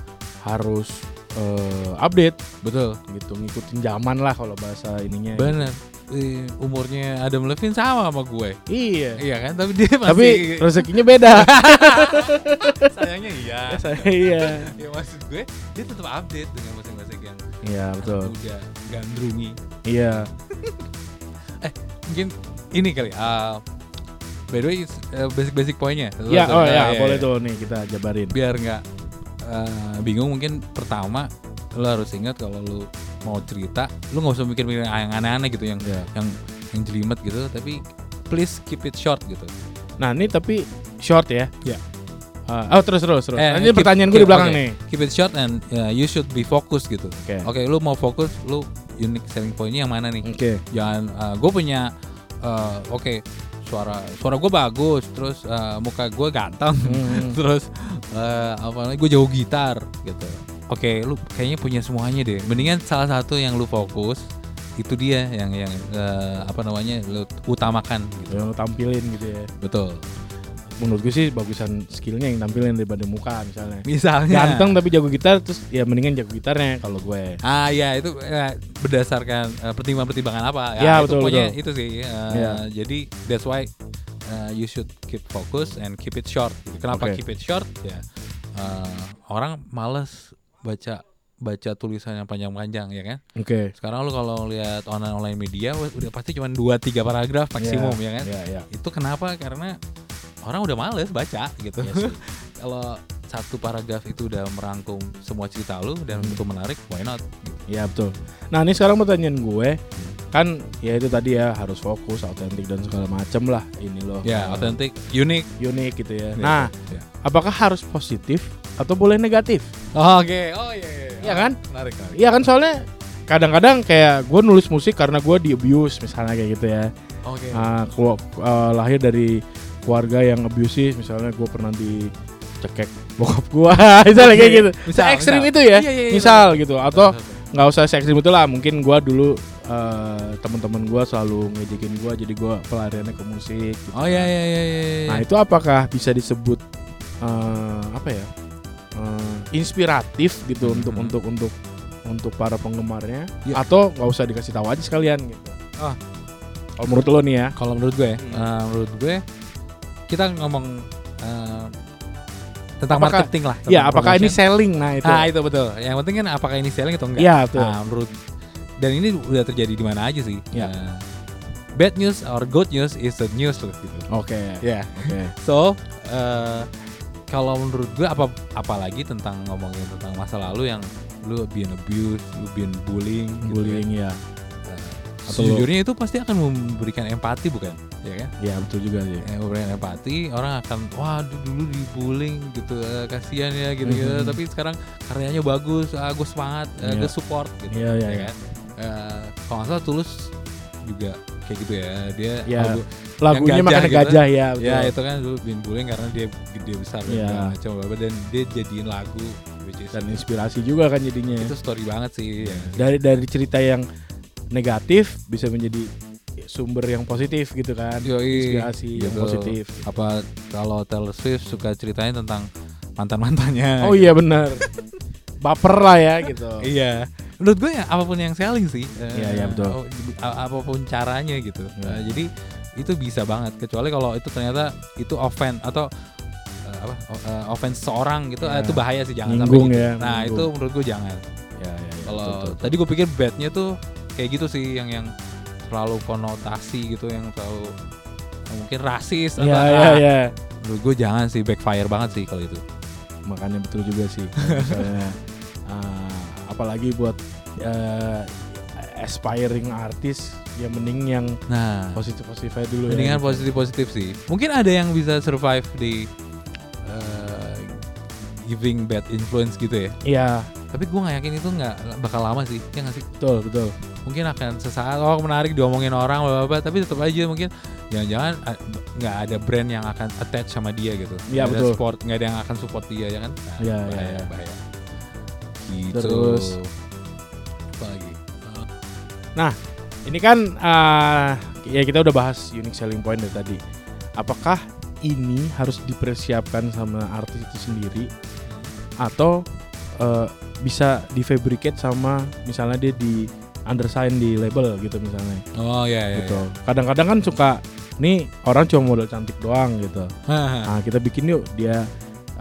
harus 0.42 0.88
eh, 1.34 1.92
update 1.98 2.38
Betul. 2.62 2.98
gitu 3.14 3.34
ngikutin 3.36 3.80
zaman 3.80 4.18
lah 4.18 4.34
kalau 4.34 4.56
bahasa 4.56 5.00
ininya. 5.00 5.36
Bener. 5.36 5.72
eh, 6.12 6.44
umurnya 6.60 7.24
Adam 7.24 7.48
Levine 7.48 7.72
sama 7.72 8.08
sama 8.08 8.22
gue. 8.22 8.52
Iya. 8.68 9.16
Iya 9.16 9.36
kan? 9.40 9.54
Tapi 9.56 9.72
dia 9.72 9.96
masih 9.96 10.12
Tapi 10.12 10.28
rezekinya 10.60 11.04
beda. 11.04 11.34
sayangnya 13.00 13.32
iya. 13.38 13.62
Saya 13.84 13.96
iya. 14.04 14.42
ya 14.76 14.88
maksud 14.90 15.20
gue 15.28 15.48
dia 15.48 15.84
tetap 15.84 16.04
update 16.04 16.52
dengan 16.52 16.72
musik-musik 16.76 17.20
yang 17.22 17.38
Iya, 17.62 17.86
betul. 17.96 18.22
udah 18.28 18.60
gandrungi. 18.90 19.50
Iya. 19.86 20.14
Mungkin 22.12 22.28
ini 22.74 22.90
kali. 22.92 23.12
ah 23.14 23.62
by 24.52 24.60
the 24.60 24.68
way, 24.68 24.78
eh, 24.84 25.30
basic-basic 25.32 25.80
poinnya. 25.80 26.12
Iya, 26.20 26.44
oh 26.52 26.60
Nah, 26.60 26.92
ya, 26.92 27.00
boleh 27.00 27.16
tuh 27.16 27.40
nih 27.40 27.56
kita 27.56 27.88
jabarin. 27.88 28.28
Biar 28.28 28.52
nggak 28.54 28.82
eh, 29.52 29.98
bingung 30.02 30.32
mungkin 30.32 30.64
pertama 30.72 31.28
lo 31.72 31.88
harus 31.88 32.12
ingat 32.12 32.36
kalau 32.36 32.60
lu 32.60 32.84
mau 33.24 33.40
cerita, 33.44 33.86
lu 34.12 34.20
nggak 34.20 34.34
usah 34.34 34.44
mikir-mikir 34.44 34.84
yang 34.84 35.12
aneh-aneh 35.14 35.48
gitu 35.48 35.68
yang 35.68 35.80
Iya. 35.80 36.04
yang 36.16 36.28
yang 36.72 36.82
jelimet 36.84 37.20
gitu, 37.22 37.48
tapi 37.48 37.80
please 38.28 38.60
keep 38.66 38.84
it 38.84 38.96
short 38.96 39.20
gitu. 39.28 39.44
Nah, 39.96 40.12
ini 40.12 40.26
tapi 40.26 40.64
short 40.98 41.28
ya. 41.28 41.48
Iya. 41.64 41.78
Ah, 42.50 42.76
oh, 42.76 42.84
terus 42.84 43.00
terus 43.00 43.24
terus. 43.24 43.38
Eh, 43.38 43.44
Nah, 43.46 43.60
ini 43.60 43.72
keep- 43.72 43.78
pertanyaan 43.78 44.10
gue 44.10 44.20
di 44.20 44.28
belakang 44.28 44.52
oke. 44.52 44.58
nih. 44.58 44.70
Keep 44.92 45.02
it 45.02 45.12
short 45.12 45.32
and 45.34 45.64
uh, 45.72 45.88
you 45.88 46.04
should 46.04 46.28
be 46.32 46.44
focused 46.44 46.92
gitu. 46.92 47.08
Oke. 47.24 47.40
Oke, 47.46 47.62
lu 47.64 47.80
mau 47.80 47.96
fokus, 47.96 48.28
lu 48.44 48.60
unique 48.98 49.24
selling 49.28 49.52
pointnya 49.52 49.88
yang 49.88 49.92
mana 49.92 50.12
nih? 50.12 50.24
Oke. 50.26 50.60
Jangan, 50.70 51.08
gue 51.38 51.52
punya, 51.54 51.96
uh, 52.42 52.84
oke, 52.90 53.24
suara 53.72 54.04
suara 54.20 54.36
gue 54.36 54.52
bagus, 54.52 55.08
terus 55.16 55.48
uh, 55.48 55.80
muka 55.80 56.12
gue 56.12 56.28
ganteng, 56.28 56.76
Hmm. 56.76 57.32
terus 57.38 57.72
uh, 58.12 58.60
apa 58.60 58.92
lagi 58.92 59.00
gue 59.00 59.10
jago 59.16 59.28
gitar 59.32 59.80
gitu. 60.04 60.28
Oke, 60.68 61.04
lu 61.08 61.16
kayaknya 61.36 61.56
punya 61.56 61.80
semuanya 61.80 62.24
deh. 62.28 62.40
Mendingan 62.48 62.84
salah 62.84 63.08
satu 63.08 63.40
yang 63.40 63.56
lu 63.56 63.64
fokus 63.64 64.20
itu 64.80 64.96
dia 64.96 65.28
yang 65.32 65.52
yang 65.52 65.72
uh, 65.92 66.48
apa 66.48 66.64
namanya 66.64 67.04
lu 67.08 67.24
utamakan 67.48 68.04
gitu. 68.24 68.40
Yang 68.40 68.46
lo 68.52 68.54
tampilin 68.56 69.04
gitu 69.20 69.26
ya. 69.36 69.44
Betul. 69.60 69.92
Menurut 70.82 71.00
gue 71.00 71.14
sih 71.14 71.30
bagusan 71.30 71.86
skillnya 71.86 72.26
yang 72.26 72.42
tampilin 72.42 72.74
daripada 72.74 73.06
muka 73.06 73.46
misalnya. 73.46 73.86
Misalnya. 73.86 74.34
Ganteng 74.34 74.74
tapi 74.74 74.90
jago 74.90 75.08
gitar 75.08 75.38
terus 75.40 75.62
ya 75.70 75.86
mendingan 75.86 76.18
jago 76.18 76.34
gitarnya 76.34 76.82
kalau 76.82 76.98
gue. 76.98 77.38
Ah 77.40 77.70
ya 77.70 77.94
itu 77.94 78.10
ya, 78.18 78.58
berdasarkan 78.82 79.46
eh, 79.62 79.74
pertimbangan-pertimbangan 79.74 80.44
apa 80.44 80.66
Ya, 80.76 80.98
itu 80.98 81.06
betul, 81.06 81.18
pokoknya 81.22 81.46
betul. 81.48 81.62
itu 81.62 81.70
sih 81.72 81.90
eh, 82.02 82.32
Ya. 82.34 82.52
jadi 82.68 82.98
that's 83.28 83.46
why 83.46 83.62
eh, 84.26 84.52
you 84.52 84.66
should 84.66 84.90
keep 85.06 85.22
focus 85.28 85.78
and 85.78 85.94
keep 85.96 86.16
it 86.16 86.26
short 86.26 86.50
kenapa 86.78 87.08
Oke. 87.08 87.16
keep 87.16 87.30
it 87.30 87.38
short 87.38 87.64
ya 87.86 88.02
eh, 88.58 88.98
orang 89.28 89.62
males 89.70 90.34
baca 90.60 91.06
baca 91.38 91.72
tulisan 91.74 92.14
yang 92.16 92.26
panjang-panjang 92.26 92.90
ya 92.92 93.04
kan 93.04 93.18
Oke. 93.34 93.74
sekarang 93.74 94.06
lu 94.06 94.12
kalau 94.12 94.46
lihat 94.46 94.86
online 94.86 95.16
online 95.16 95.38
media 95.38 95.74
udah 95.74 96.10
pasti 96.10 96.34
cuma 96.34 96.46
2 96.46 96.58
3 96.78 97.02
paragraf 97.02 97.50
maksimum 97.50 97.98
ya 97.98 98.12
kan 98.14 98.26
Iya, 98.26 98.42
iya. 98.48 98.62
itu 98.70 98.88
kenapa 98.88 99.34
karena 99.36 99.78
orang 100.44 100.62
udah 100.62 100.76
males 100.76 101.10
baca 101.10 101.50
gitu 101.58 101.80
Iya 101.80 101.94
sih. 102.00 102.12
kalau 102.60 102.98
satu 103.24 103.56
paragraf 103.56 104.04
itu 104.04 104.28
udah 104.28 104.44
merangkum 104.52 105.00
semua 105.20 105.48
cerita 105.48 105.80
lu 105.80 105.96
dan 106.00 106.20
Hmm. 106.20 106.30
itu 106.30 106.44
menarik 106.44 106.78
why 106.88 107.02
not 107.02 107.22
Iya 107.64 107.86
betul. 107.86 108.12
Nah 108.50 108.62
ini 108.62 108.72
sekarang 108.72 108.98
pertanyaan 108.98 109.40
gue 109.40 109.70
kan 110.30 110.48
ya 110.80 110.96
itu 110.96 111.08
tadi 111.08 111.36
ya 111.36 111.52
harus 111.52 111.78
fokus, 111.78 112.22
autentik 112.22 112.64
dan 112.64 112.80
segala 112.82 113.04
macem 113.06 113.44
lah 113.46 113.64
ini 113.78 114.00
loh. 114.02 114.20
Ya, 114.22 114.48
Eh, 114.48 114.54
otentik, 114.54 114.92
unik. 115.10 115.44
unik 115.62 115.92
gitu 115.98 116.14
ya. 116.14 116.30
Gitu. 116.32 116.40
Nah, 116.42 116.72
Ya. 116.88 117.00
apakah 117.22 117.50
harus 117.50 117.84
positif 117.86 118.40
atau 118.74 118.92
boleh 118.94 119.16
negatif? 119.16 119.60
Oh, 119.92 120.20
Oke, 120.20 120.52
oh 120.52 120.72
iya 120.72 120.88
iya. 120.90 121.08
Iya 121.22 121.34
kan? 121.38 121.52
Menarik, 121.70 121.94
menarik. 121.94 122.16
Iya 122.18 122.30
kan 122.30 122.42
soalnya 122.42 122.74
kadang-kadang 123.26 123.76
kayak 123.82 124.24
gue 124.26 124.42
nulis 124.42 124.68
musik 124.68 124.96
karena 124.96 125.20
gue 125.20 125.38
di 125.38 125.50
abuse 125.52 126.00
misalnya 126.00 126.34
kayak 126.34 126.50
gitu 126.54 126.66
ya. 126.70 126.84
Oke. 127.22 127.48
Ah, 127.52 127.84
kelu- 127.88 128.16
eh, 128.38 128.72
lahir 128.74 129.00
dari 129.00 129.30
keluarga 129.82 130.22
yang 130.22 130.42
abusive 130.42 130.96
misalnya 130.96 131.30
gue 131.30 131.48
pernah 131.48 131.72
dicekek 131.72 132.88
bokap 133.18 133.46
gue 133.48 133.74
misalnya 134.10 134.36
kayak 134.36 134.52
gitu. 134.54 134.70
Misal, 134.86 135.06
ekstrim 135.12 135.40
misal. 135.40 135.52
itu 135.52 135.60
ya. 135.62 135.78
Iya, 135.78 135.92
iya, 135.92 136.04
iya, 136.08 136.12
misal 136.14 136.46
gitu 136.56 136.76
atau 136.78 137.12
nggak 137.52 137.68
usah 137.68 137.84
se 137.84 137.96
ekstrim 137.96 138.16
itu 138.16 138.30
lah 138.30 138.46
mungkin 138.46 138.80
gue 138.80 138.98
dulu 139.02 139.36
eh, 139.66 140.30
teman-teman 140.40 140.84
gue 140.84 141.02
selalu 141.04 141.52
ngejekin 141.52 141.94
gue 141.98 142.12
jadi 142.18 142.34
gue 142.34 142.54
pelariannya 142.66 143.12
ke 143.12 143.24
musik 143.26 143.76
gitu. 143.76 143.92
Oh 143.92 144.06
iya 144.06 144.24
iya 144.24 144.44
iya 144.46 144.62
iya. 144.64 145.08
nah 145.08 145.18
itu 145.18 145.36
apakah 145.36 145.86
bisa 145.86 146.10
disebut 146.12 146.58
eh, 147.20 147.84
apa 147.92 148.10
ya 148.10 148.26
eh, 148.96 149.36
inspiratif 149.52 150.46
gitu 150.46 150.70
Hmm. 150.70 150.80
untuk 150.80 150.94
untuk 150.96 151.22
untuk 151.26 151.52
untuk 152.04 152.34
para 152.34 152.56
penggemarnya 152.56 153.28
Ya. 153.44 153.60
atau 153.60 153.90
nggak 153.90 154.08
usah 154.08 154.24
dikasih 154.24 154.52
tahu 154.52 154.68
aja 154.68 154.80
sekalian 154.80 155.20
gitu 155.22 155.50
Ah. 155.78 155.96
kalau 156.74 156.88
menurut 156.90 157.08
lo 157.08 157.20
nih 157.22 157.36
ya 157.36 157.48
kalau 157.52 157.74
menurut 157.74 157.96
gue, 157.96 158.14
Hmm. 158.16 158.32
eh, 158.34 158.62
menurut 158.66 158.92
gue 158.98 159.16
kita 160.12 160.36
ngomong 160.36 160.66
eh, 161.22 161.66
tentang 162.78 162.98
Apakah- 162.98 163.24
marketing 163.24 163.44
lah. 163.46 163.58
ya 163.66 163.82
apakah 163.86 164.12
ini 164.14 164.26
promotion. 164.26 164.36
selling 164.36 164.72
nah 164.76 164.92
itu 164.92 165.06
Ah 165.06 165.24
itu 165.24 165.40
betul. 165.40 165.68
Yang 165.78 165.96
penting 166.02 166.16
kan 166.18 166.28
apakah 166.30 166.56
ini 166.58 166.70
selling 166.70 166.96
atau 166.98 167.08
enggak. 167.08 167.22
Iya, 167.22 167.36
betul. 167.46 167.62
Nah, 167.62 167.80
menurut 167.86 168.10
dan 168.78 168.92
ini 168.92 169.08
udah 169.14 169.44
terjadi 169.44 169.72
di 169.72 169.84
mana 169.86 170.02
aja 170.04 170.20
sih. 170.20 170.42
Ya. 170.50 170.66
Eh, 170.68 170.94
bad 171.72 171.94
news 171.96 172.26
or 172.26 172.44
good 172.44 172.68
news 172.70 172.94
is 172.96 173.16
the 173.16 173.30
news 173.32 173.62
loh 173.62 173.72
gitu. 173.72 173.98
oke 174.12 174.42
Ya. 174.60 174.82
oke 174.84 175.20
So, 175.48 175.78
eh 176.06 176.62
kalau 177.26 177.56
menurut 177.56 177.88
gue 177.96 178.04
apa 178.04 178.28
apalagi 178.52 179.08
tentang 179.08 179.40
ngomongin 179.46 179.86
tentang 179.96 180.12
masa 180.20 180.36
lalu 180.36 180.68
yang 180.68 180.82
lu 181.24 181.46
been 181.48 181.70
abused, 181.70 182.26
lu 182.36 182.50
been 182.52 182.74
bullying, 182.84 183.30
gitu 183.46 183.56
bullying 183.56 183.88
ya 183.94 184.10
ya. 184.10 184.12
Atau 185.32 185.42
sejujurnya 185.42 185.80
itu 185.82 185.92
pasti 185.92 186.18
akan 186.20 186.36
memberikan 186.38 187.08
empati 187.08 187.48
bukan? 187.48 187.72
Ya 188.02 188.16
kan? 188.18 188.30
ya 188.42 188.54
betul 188.60 188.80
juga 188.84 189.00
sih 189.02 189.20
Eh, 189.22 189.38
memberikan 189.38 189.70
empati, 189.72 190.16
orang 190.30 190.54
akan 190.60 190.80
wah 190.94 191.22
du- 191.22 191.42
dulu 191.44 191.64
dibullying 191.68 192.38
gitu, 192.52 192.76
eh, 192.78 193.06
kasihan 193.08 193.50
ya 193.50 193.72
gitu 193.72 193.90
gitu. 193.90 194.12
Mhm. 194.12 194.28
Tapi 194.28 194.42
sekarang 194.46 194.76
karyanya 195.08 195.40
bagus, 195.40 195.94
ah, 195.94 196.12
gue 196.12 196.26
semangat, 196.26 196.68
eh, 196.80 196.92
Iya. 196.92 197.00
gue 197.00 197.10
support 197.10 197.50
gitu. 197.62 197.74
Iya, 197.74 197.92
iya, 197.96 198.04
ya 198.04 198.10
iya. 198.12 198.26
kan? 198.28 198.36
Eh, 198.78 199.22
kalau 199.46 199.58
nggak 199.58 199.68
salah 199.70 199.84
tulus 199.84 200.10
juga 200.84 201.12
kayak 201.46 201.58
gitu 201.62 201.74
ya. 201.74 201.92
Dia 202.12 202.34
Iya. 202.44 202.62
lagu- 202.66 202.88
lagunya 203.22 203.54
gajah 203.54 203.64
makanya 203.64 203.86
gitu. 203.86 203.98
gajah 204.02 204.26
ya 204.28 204.48
betul. 204.52 204.66
Ya 204.66 204.78
itu 204.84 205.00
kan 205.00 205.16
dulu 205.22 205.36
bin 205.40 205.58
bullying 205.62 205.88
karena 205.88 206.08
dia 206.10 206.26
gede 206.52 206.74
besar 206.76 207.02
dan 207.04 207.14
Iya. 207.14 207.30
macam 207.54 207.72
apa 207.80 207.96
dan 207.96 208.14
dia 208.30 208.44
jadiin 208.50 208.88
lagu 208.90 209.26
dan 209.72 210.04
inspirasi 210.06 210.60
juga 210.62 210.90
kan 210.90 211.00
jadinya 211.00 211.38
itu 211.38 211.54
story 211.54 211.86
banget 211.86 212.12
sih. 212.18 212.28
ya. 212.44 212.58
dari 212.76 212.98
dari 212.98 213.24
cerita 213.24 213.56
yang 213.58 213.86
negatif 214.52 215.18
bisa 215.26 215.48
menjadi 215.48 215.84
sumber 216.44 216.84
yang 216.86 217.04
positif 217.04 217.52
gitu 217.52 217.72
kan 217.72 218.00
Yoi, 218.00 218.52
inspirasi 218.54 218.90
yang 219.00 219.10
gitu. 219.10 219.20
positif 219.22 219.64
Apa 219.84 220.20
kalau 220.50 220.84
Taylor 220.84 221.12
Swift 221.12 221.44
suka 221.46 221.72
ceritain 221.72 222.12
tentang 222.14 222.44
mantan 222.94 223.20
mantannya? 223.20 223.84
oh 223.84 223.94
iya 223.94 224.12
benar 224.12 224.52
baper 225.38 225.76
lah 225.76 225.98
ya 225.98 226.16
gitu 226.22 226.50
Iya. 226.62 227.08
Menurut 227.36 227.58
gue 227.58 227.72
ya 227.74 227.84
apa 227.84 228.04
pun 228.04 228.14
yang 228.16 228.38
selling 228.38 228.70
sih. 228.70 228.86
eh, 229.02 229.10
Iya, 229.18 229.30
iya, 229.34 229.46
betul. 229.50 229.66
oh, 229.66 229.84
a- 230.20 230.46
apa 230.46 230.62
pun 230.62 230.86
caranya 230.86 231.34
gitu. 231.36 231.66
Iya. 231.82 231.90
Eh, 231.90 232.02
jadi 232.06 232.24
itu 232.78 232.92
bisa 232.96 233.26
banget 233.26 233.58
kecuali 233.58 233.90
kalau 233.90 234.14
itu 234.14 234.30
ternyata 234.30 234.70
itu 234.96 235.18
offend 235.18 235.58
atau 235.60 235.90
eh, 236.64 236.78
apa 236.78 236.94
eh, 237.26 237.46
offense 237.50 237.82
seorang 237.82 238.30
gitu 238.30 238.46
Iya. 238.46 238.54
eh, 238.54 238.64
itu 238.64 238.72
bahaya 238.72 239.02
sih 239.02 239.16
jangan 239.16 239.34
Nyinggung 239.36 239.68
sampai 239.68 239.74
gitu. 239.74 239.82
ya, 239.82 239.92
Nah, 239.98 240.18
nyinggung. 240.22 240.30
itu 240.30 240.44
menurut 240.54 240.72
gue 240.72 240.86
jangan. 240.86 241.10
ya, 241.10 241.18
ya, 241.58 241.74
ya, 241.74 241.94
Kalau 242.04 242.30
tadi 242.54 242.74
gue 242.76 242.88
pikir 242.88 243.08
badnya 243.12 243.50
tuh 243.50 243.70
kayak 244.14 244.30
gitu 244.36 244.46
sih 244.48 244.76
yang 244.76 244.90
yang 244.90 245.06
selalu 245.68 245.98
konotasi 246.04 246.96
gitu 246.96 247.08
yang 247.08 247.32
selalu 247.32 247.72
mungkin 248.52 248.80
rasis 248.84 249.40
Iya, 249.40 249.48
atau 249.56 249.64
iya, 249.64 249.80
ah, 249.80 249.94
iya. 249.96 250.18
menurut 250.64 250.80
gue 250.84 250.96
jangan 251.00 251.26
sih 251.32 251.42
backfire 251.42 251.88
banget 251.88 252.10
sih 252.20 252.24
kalau 252.28 252.44
itu. 252.44 252.60
makanya 253.24 253.62
betul 253.62 253.86
juga 253.86 254.10
sih 254.10 254.26
misalnya 254.60 255.08
ah, 255.70 256.20
apalagi 256.50 256.92
buat 256.94 257.16
eh, 257.62 258.26
aspiring 259.00 259.72
artis 259.72 260.36
ya 260.60 260.68
mending 260.68 261.00
yang 261.08 261.26
Nah, 261.48 261.90
positif 261.96 262.28
positifnya 262.28 262.68
dulu 262.68 262.92
mendingan 262.92 263.18
ya 263.18 263.24
positif 263.24 263.54
positif 263.56 263.88
sih. 263.90 264.12
Mungkin 264.28 264.52
ada 264.52 264.68
yang 264.68 264.92
bisa 264.92 265.18
survive 265.18 265.64
di 265.80 266.06
eh, 266.86 267.56
giving 268.46 268.84
bad 268.84 269.02
influence 269.10 269.56
gitu 269.56 269.88
ya. 269.88 269.92
iya 270.04 270.28
Tapi 270.72 270.84
gue 270.88 271.00
nggak 271.04 271.16
yakin 271.20 271.34
itu 271.36 271.50
nggak 271.52 271.76
bakal 272.00 272.24
lama 272.24 272.42
sih. 272.48 272.64
Ya 272.72 272.88
nggak 272.88 272.96
sih? 272.96 273.06
betul 273.18 273.38
betul 273.44 273.68
Mungkin 274.02 274.24
akan 274.34 274.52
sesaat 274.58 274.98
oh 274.98 275.20
menarik 275.22 275.54
diomongin 275.54 275.94
orang 275.94 276.26
bla 276.26 276.32
bla 276.44 276.48
bla, 276.48 276.60
tapi 276.64 276.82
tetap 276.82 276.98
aja 277.04 277.28
mungkin 277.30 277.52
jangan-jangan 277.94 278.34
ah, 278.50 278.58
nggak 278.98 279.16
ada 279.28 279.36
brand 279.38 279.70
yang 279.70 279.86
akan 279.86 280.10
attach 280.24 280.50
sama 280.50 280.74
dia 280.74 280.98
gitu. 280.98 281.14
Nggak 281.30 281.44
ada 281.46 281.54
betul. 281.54 281.70
support 281.76 281.98
nggak 282.02 282.18
ada 282.18 282.26
yang 282.26 282.38
akan 282.42 282.56
support 282.58 282.86
dia 282.90 283.08
ya 283.12 283.20
kan? 283.22 283.32
Nah, 283.36 283.58
iya, 283.62 283.78
bahaya, 283.86 284.10
iya. 284.10 284.24
bahaya. 284.26 284.56
Gitu. 285.72 286.00
Terus? 286.02 286.46
apa 287.82 287.86
lagi? 287.98 288.12
Ini 290.02 290.18
kan 290.18 290.38
eh, 290.58 291.30
ya 291.70 291.82
kita 291.86 292.02
udah 292.02 292.14
bahas 292.14 292.50
unique 292.58 292.74
selling 292.74 293.06
point 293.06 293.22
dari 293.22 293.34
tadi. 293.34 293.58
Apakah 294.18 294.58
ini 295.06 295.46
harus 295.58 295.78
dipersiapkan 295.86 296.74
sama 296.74 297.06
artis 297.14 297.42
itu 297.42 297.58
sendiri 297.70 298.06
atau 298.98 299.46
eh, 300.02 300.28
bisa 300.62 301.02
difabricate 301.12 301.78
sama 301.78 302.22
misalnya 302.46 302.78
dia 302.78 302.94
di 302.96 303.26
undersign 303.66 304.18
di 304.18 304.38
label 304.38 304.78
gitu 304.82 304.98
misalnya. 304.98 305.38
Oh 305.58 305.86
iya 305.86 306.10
iya. 306.10 306.18
gitu. 306.26 306.38
Kadang-kadang 306.66 307.08
kan 307.08 307.20
suka 307.22 307.50
nih 308.02 308.26
orang 308.50 308.66
cuma 308.66 308.82
modal 308.94 309.06
cantik 309.06 309.38
doang 309.42 309.78
gitu. 309.82 310.06
iya. 310.26 310.66
Nah, 310.66 310.80
kita 310.82 310.98
bikin 310.98 311.30
yuk 311.30 311.46
dia 311.54 311.86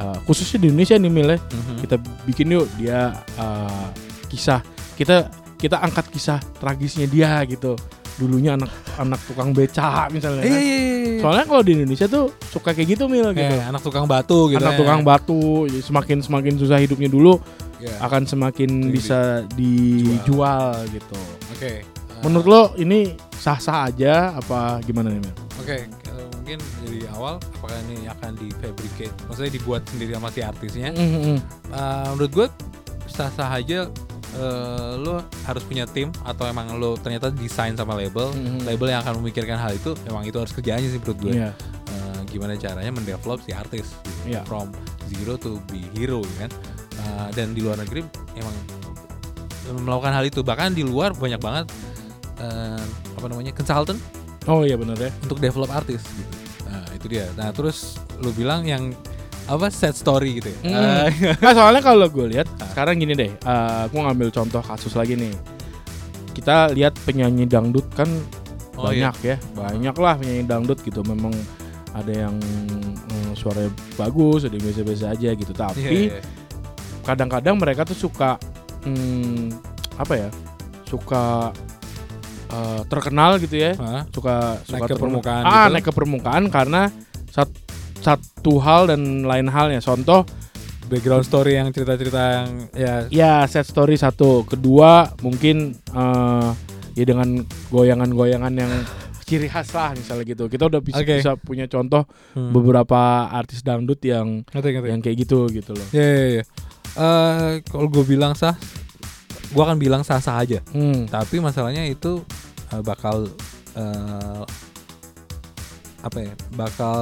uh, 0.01 0.17
khususnya 0.25 0.65
di 0.65 0.67
Indonesia 0.73 0.97
nih 0.97 1.13
Mil 1.13 1.29
ya. 1.29 1.39
Mhm. 1.39 1.75
Kita 1.85 1.97
bikin 2.25 2.47
yuk 2.57 2.67
dia 2.81 3.13
uh, 3.37 3.89
kisah 4.33 4.65
kita 4.97 5.29
kita 5.61 5.77
angkat 5.85 6.09
kisah 6.09 6.41
tragisnya 6.57 7.05
dia 7.05 7.45
gitu. 7.45 7.77
Dulunya 8.17 8.53
anak 8.57 8.69
anak 9.01 9.21
tukang 9.25 9.57
beca 9.57 10.09
misalnya 10.13 10.45
Iya 10.45 10.53
kan. 10.53 10.61
iya 10.61 10.77
iya. 10.77 11.21
Soalnya 11.21 11.45
kalau 11.49 11.63
di 11.65 11.73
Indonesia 11.77 12.05
tuh 12.09 12.33
suka 12.49 12.73
kayak 12.73 12.97
gitu 12.97 13.05
Mil 13.09 13.29
gitu. 13.33 13.45
Kayak 13.45 13.69
anak 13.69 13.83
tukang 13.85 14.05
batu 14.09 14.49
gitu. 14.49 14.61
anak 14.61 14.77
ya. 14.77 14.79
tukang 14.81 15.01
batu 15.05 15.69
semakin 15.69 16.25
semakin 16.25 16.57
susah 16.57 16.81
hidupnya 16.81 17.09
dulu 17.13 17.41
Iya. 17.81 17.97
akan 18.01 18.23
semakin 18.25 18.71
Jadi 18.85 18.93
bisa 18.93 19.19
dijual 19.55 20.85
gitu. 20.91 21.21
Oke. 21.51 21.83
Menurut 22.21 22.47
lo 22.47 22.63
ini 22.77 23.17
sah-sah 23.33 23.89
aja 23.89 24.37
apa 24.37 24.85
gimana 24.85 25.09
nih? 25.09 25.33
Oke, 25.57 25.89
kalau 26.05 26.29
mungkin 26.37 26.61
dari 26.85 27.01
awal 27.09 27.41
apakah 27.57 27.81
ini 27.89 28.05
akan 28.07 28.37
di 28.37 28.53
fabricate, 28.61 29.13
maksudnya 29.25 29.53
dibuat 29.53 29.83
sendiri 29.89 30.13
sama 30.13 30.29
si 30.29 30.41
artisnya? 30.45 30.93
Mm-hmm. 30.93 31.37
Eh, 31.73 32.09
menurut 32.13 32.33
gue 32.35 32.47
sah-sah 33.09 33.49
aja 33.51 33.89
eh, 34.31 34.93
lo 34.95 35.25
harus 35.43 35.65
punya 35.65 35.89
tim 35.89 36.13
atau 36.23 36.45
emang 36.45 36.77
lo 36.77 36.95
ternyata 36.95 37.33
desain 37.33 37.73
sama 37.73 37.97
label, 37.97 38.31
Mhm. 38.31 38.63
label 38.63 38.89
yang 38.93 39.01
akan 39.01 39.19
memikirkan 39.19 39.57
hal 39.57 39.73
itu, 39.73 39.97
emang 40.05 40.23
itu 40.23 40.37
harus 40.37 40.53
kerjaannya 40.53 40.87
sih 40.87 41.01
menurut 41.01 41.19
gue. 41.19 41.33
Iya. 41.35 41.51
Eh, 41.91 42.21
gimana 42.29 42.53
caranya 42.55 42.93
mendevelop 42.93 43.41
si 43.41 43.51
artis 43.51 43.97
gitu. 43.97 44.37
Iya. 44.37 44.45
from 44.45 44.69
zero 45.09 45.35
to 45.35 45.57
be 45.67 45.81
hero 45.97 46.21
ya 46.37 46.47
kan. 46.47 46.53
Eh, 47.01 47.29
dan 47.33 47.57
di 47.57 47.65
luar 47.65 47.81
negeri 47.81 48.05
emang 48.37 48.53
melakukan 49.87 50.13
hal 50.13 50.25
itu, 50.27 50.41
bahkan 50.45 50.75
di 50.75 50.85
luar 50.85 51.15
banyak 51.17 51.41
banget 51.41 51.67
eh, 52.43 52.83
apa 53.17 53.27
namanya 53.31 53.53
consultant 53.57 54.01
Oh 54.49 54.65
iya 54.65 54.75
benar 54.77 54.97
ya. 54.97 55.13
untuk 55.21 55.37
develop 55.37 55.69
artis 55.69 56.01
gitu. 56.01 56.33
Nah, 56.65 56.85
itu 56.97 57.07
dia. 57.13 57.29
Nah, 57.37 57.53
terus 57.53 58.01
lu 58.25 58.33
bilang 58.33 58.65
yang 58.65 58.97
apa 59.45 59.69
set 59.69 59.93
story 59.93 60.41
gitu 60.41 60.49
ya. 60.49 60.59
Hmm. 60.65 60.75
Ah, 60.75 61.07
Nah, 61.45 61.53
soalnya 61.53 61.83
kalau 61.85 62.07
gue 62.09 62.27
lihat 62.33 62.49
sekarang 62.73 62.97
gini 63.03 63.13
deh, 63.13 63.31
eh 63.31 63.83
gue 63.91 64.01
ngambil 64.01 64.33
contoh 64.33 64.65
kasus 64.65 64.97
lagi 64.97 65.19
nih. 65.19 65.35
Kita 66.33 66.73
lihat 66.73 66.97
penyanyi 67.05 67.45
dangdut 67.45 67.85
kan 67.93 68.09
oh 68.81 68.89
iya. 68.89 69.13
banyak 69.13 69.17
ya, 69.21 69.37
banyak 69.53 69.95
lah 70.01 70.15
penyanyi 70.17 70.45
dangdut 70.49 70.79
gitu. 70.81 71.05
Memang 71.05 71.37
ada 71.93 72.13
yang 72.13 72.35
eh, 73.13 73.33
suaranya 73.37 73.71
bagus, 74.01 74.49
ada 74.49 74.57
yang 74.57 74.65
biasa-biasa 74.73 75.05
aja 75.13 75.31
gitu. 75.37 75.53
Iya, 75.53 75.61
Tapi 75.69 75.99
iya. 76.17 76.21
Kadang-kadang 77.11 77.59
mereka 77.59 77.83
tuh 77.83 77.99
suka 77.99 78.39
hmm, 78.87 79.51
apa 79.99 80.15
ya? 80.17 80.29
Suka 80.87 81.51
eh, 82.51 82.81
terkenal 82.87 83.39
gitu 83.43 83.57
ya. 83.59 83.75
Hah? 83.79 84.03
Suka 84.11 84.59
suka 84.67 84.87
Naik 84.87 84.91
ke 84.91 84.97
permukaan 84.99 85.43
Ah, 85.43 85.67
gitu. 85.67 85.73
naik 85.75 85.85
ke 85.87 85.93
permukaan 85.95 86.45
karena 86.51 86.83
sat- 87.31 87.59
satu 88.01 88.59
hal 88.63 88.91
dan 88.91 89.27
lain 89.27 89.47
halnya. 89.51 89.79
Contoh 89.83 90.25
background 90.91 91.23
story 91.23 91.55
yang 91.55 91.71
cerita-cerita 91.71 92.23
yang 92.43 92.49
ya 92.75 92.95
Ya 93.07 93.33
set 93.47 93.63
story 93.63 93.95
satu, 93.95 94.43
kedua 94.43 95.15
mungkin 95.23 95.79
eh 95.95 96.49
ya 96.99 97.05
dengan 97.07 97.47
goyangan-goyangan 97.71 98.51
yang 98.51 98.73
ciri 99.23 99.47
khas 99.47 99.71
lah 99.71 99.95
misalnya 99.95 100.27
gitu. 100.27 100.51
Kita 100.51 100.67
udah 100.67 100.83
bisa, 100.83 101.07
Oke. 101.07 101.23
bisa 101.23 101.39
punya 101.39 101.71
contoh 101.71 102.03
hmm. 102.35 102.51
beberapa 102.51 103.31
artis 103.31 103.63
dangdut 103.63 104.03
yang 104.03 104.43
ngerti 104.51 104.69
ngerti. 104.75 104.89
yang 104.91 105.01
kayak 105.01 105.17
gitu 105.23 105.47
gitu 105.55 105.71
loh. 105.71 105.87
Ya 105.95 106.03
ya 106.03 106.27
ya. 106.43 106.45
Eh, 106.93 107.63
kalau 107.67 107.87
gue 107.87 108.05
bilang 108.05 108.33
sah, 108.33 108.55
gue 109.47 109.63
akan 109.63 109.77
bilang 109.77 110.03
sah-sah 110.03 110.37
aja. 110.37 110.59
Hmm. 110.71 111.07
Tapi 111.07 111.39
masalahnya 111.39 111.85
itu 111.85 112.23
eh, 112.71 112.83
bakal 112.83 113.31
eh, 113.75 114.43
apa 116.01 116.19
ya? 116.19 116.33
Bakal 116.53 116.99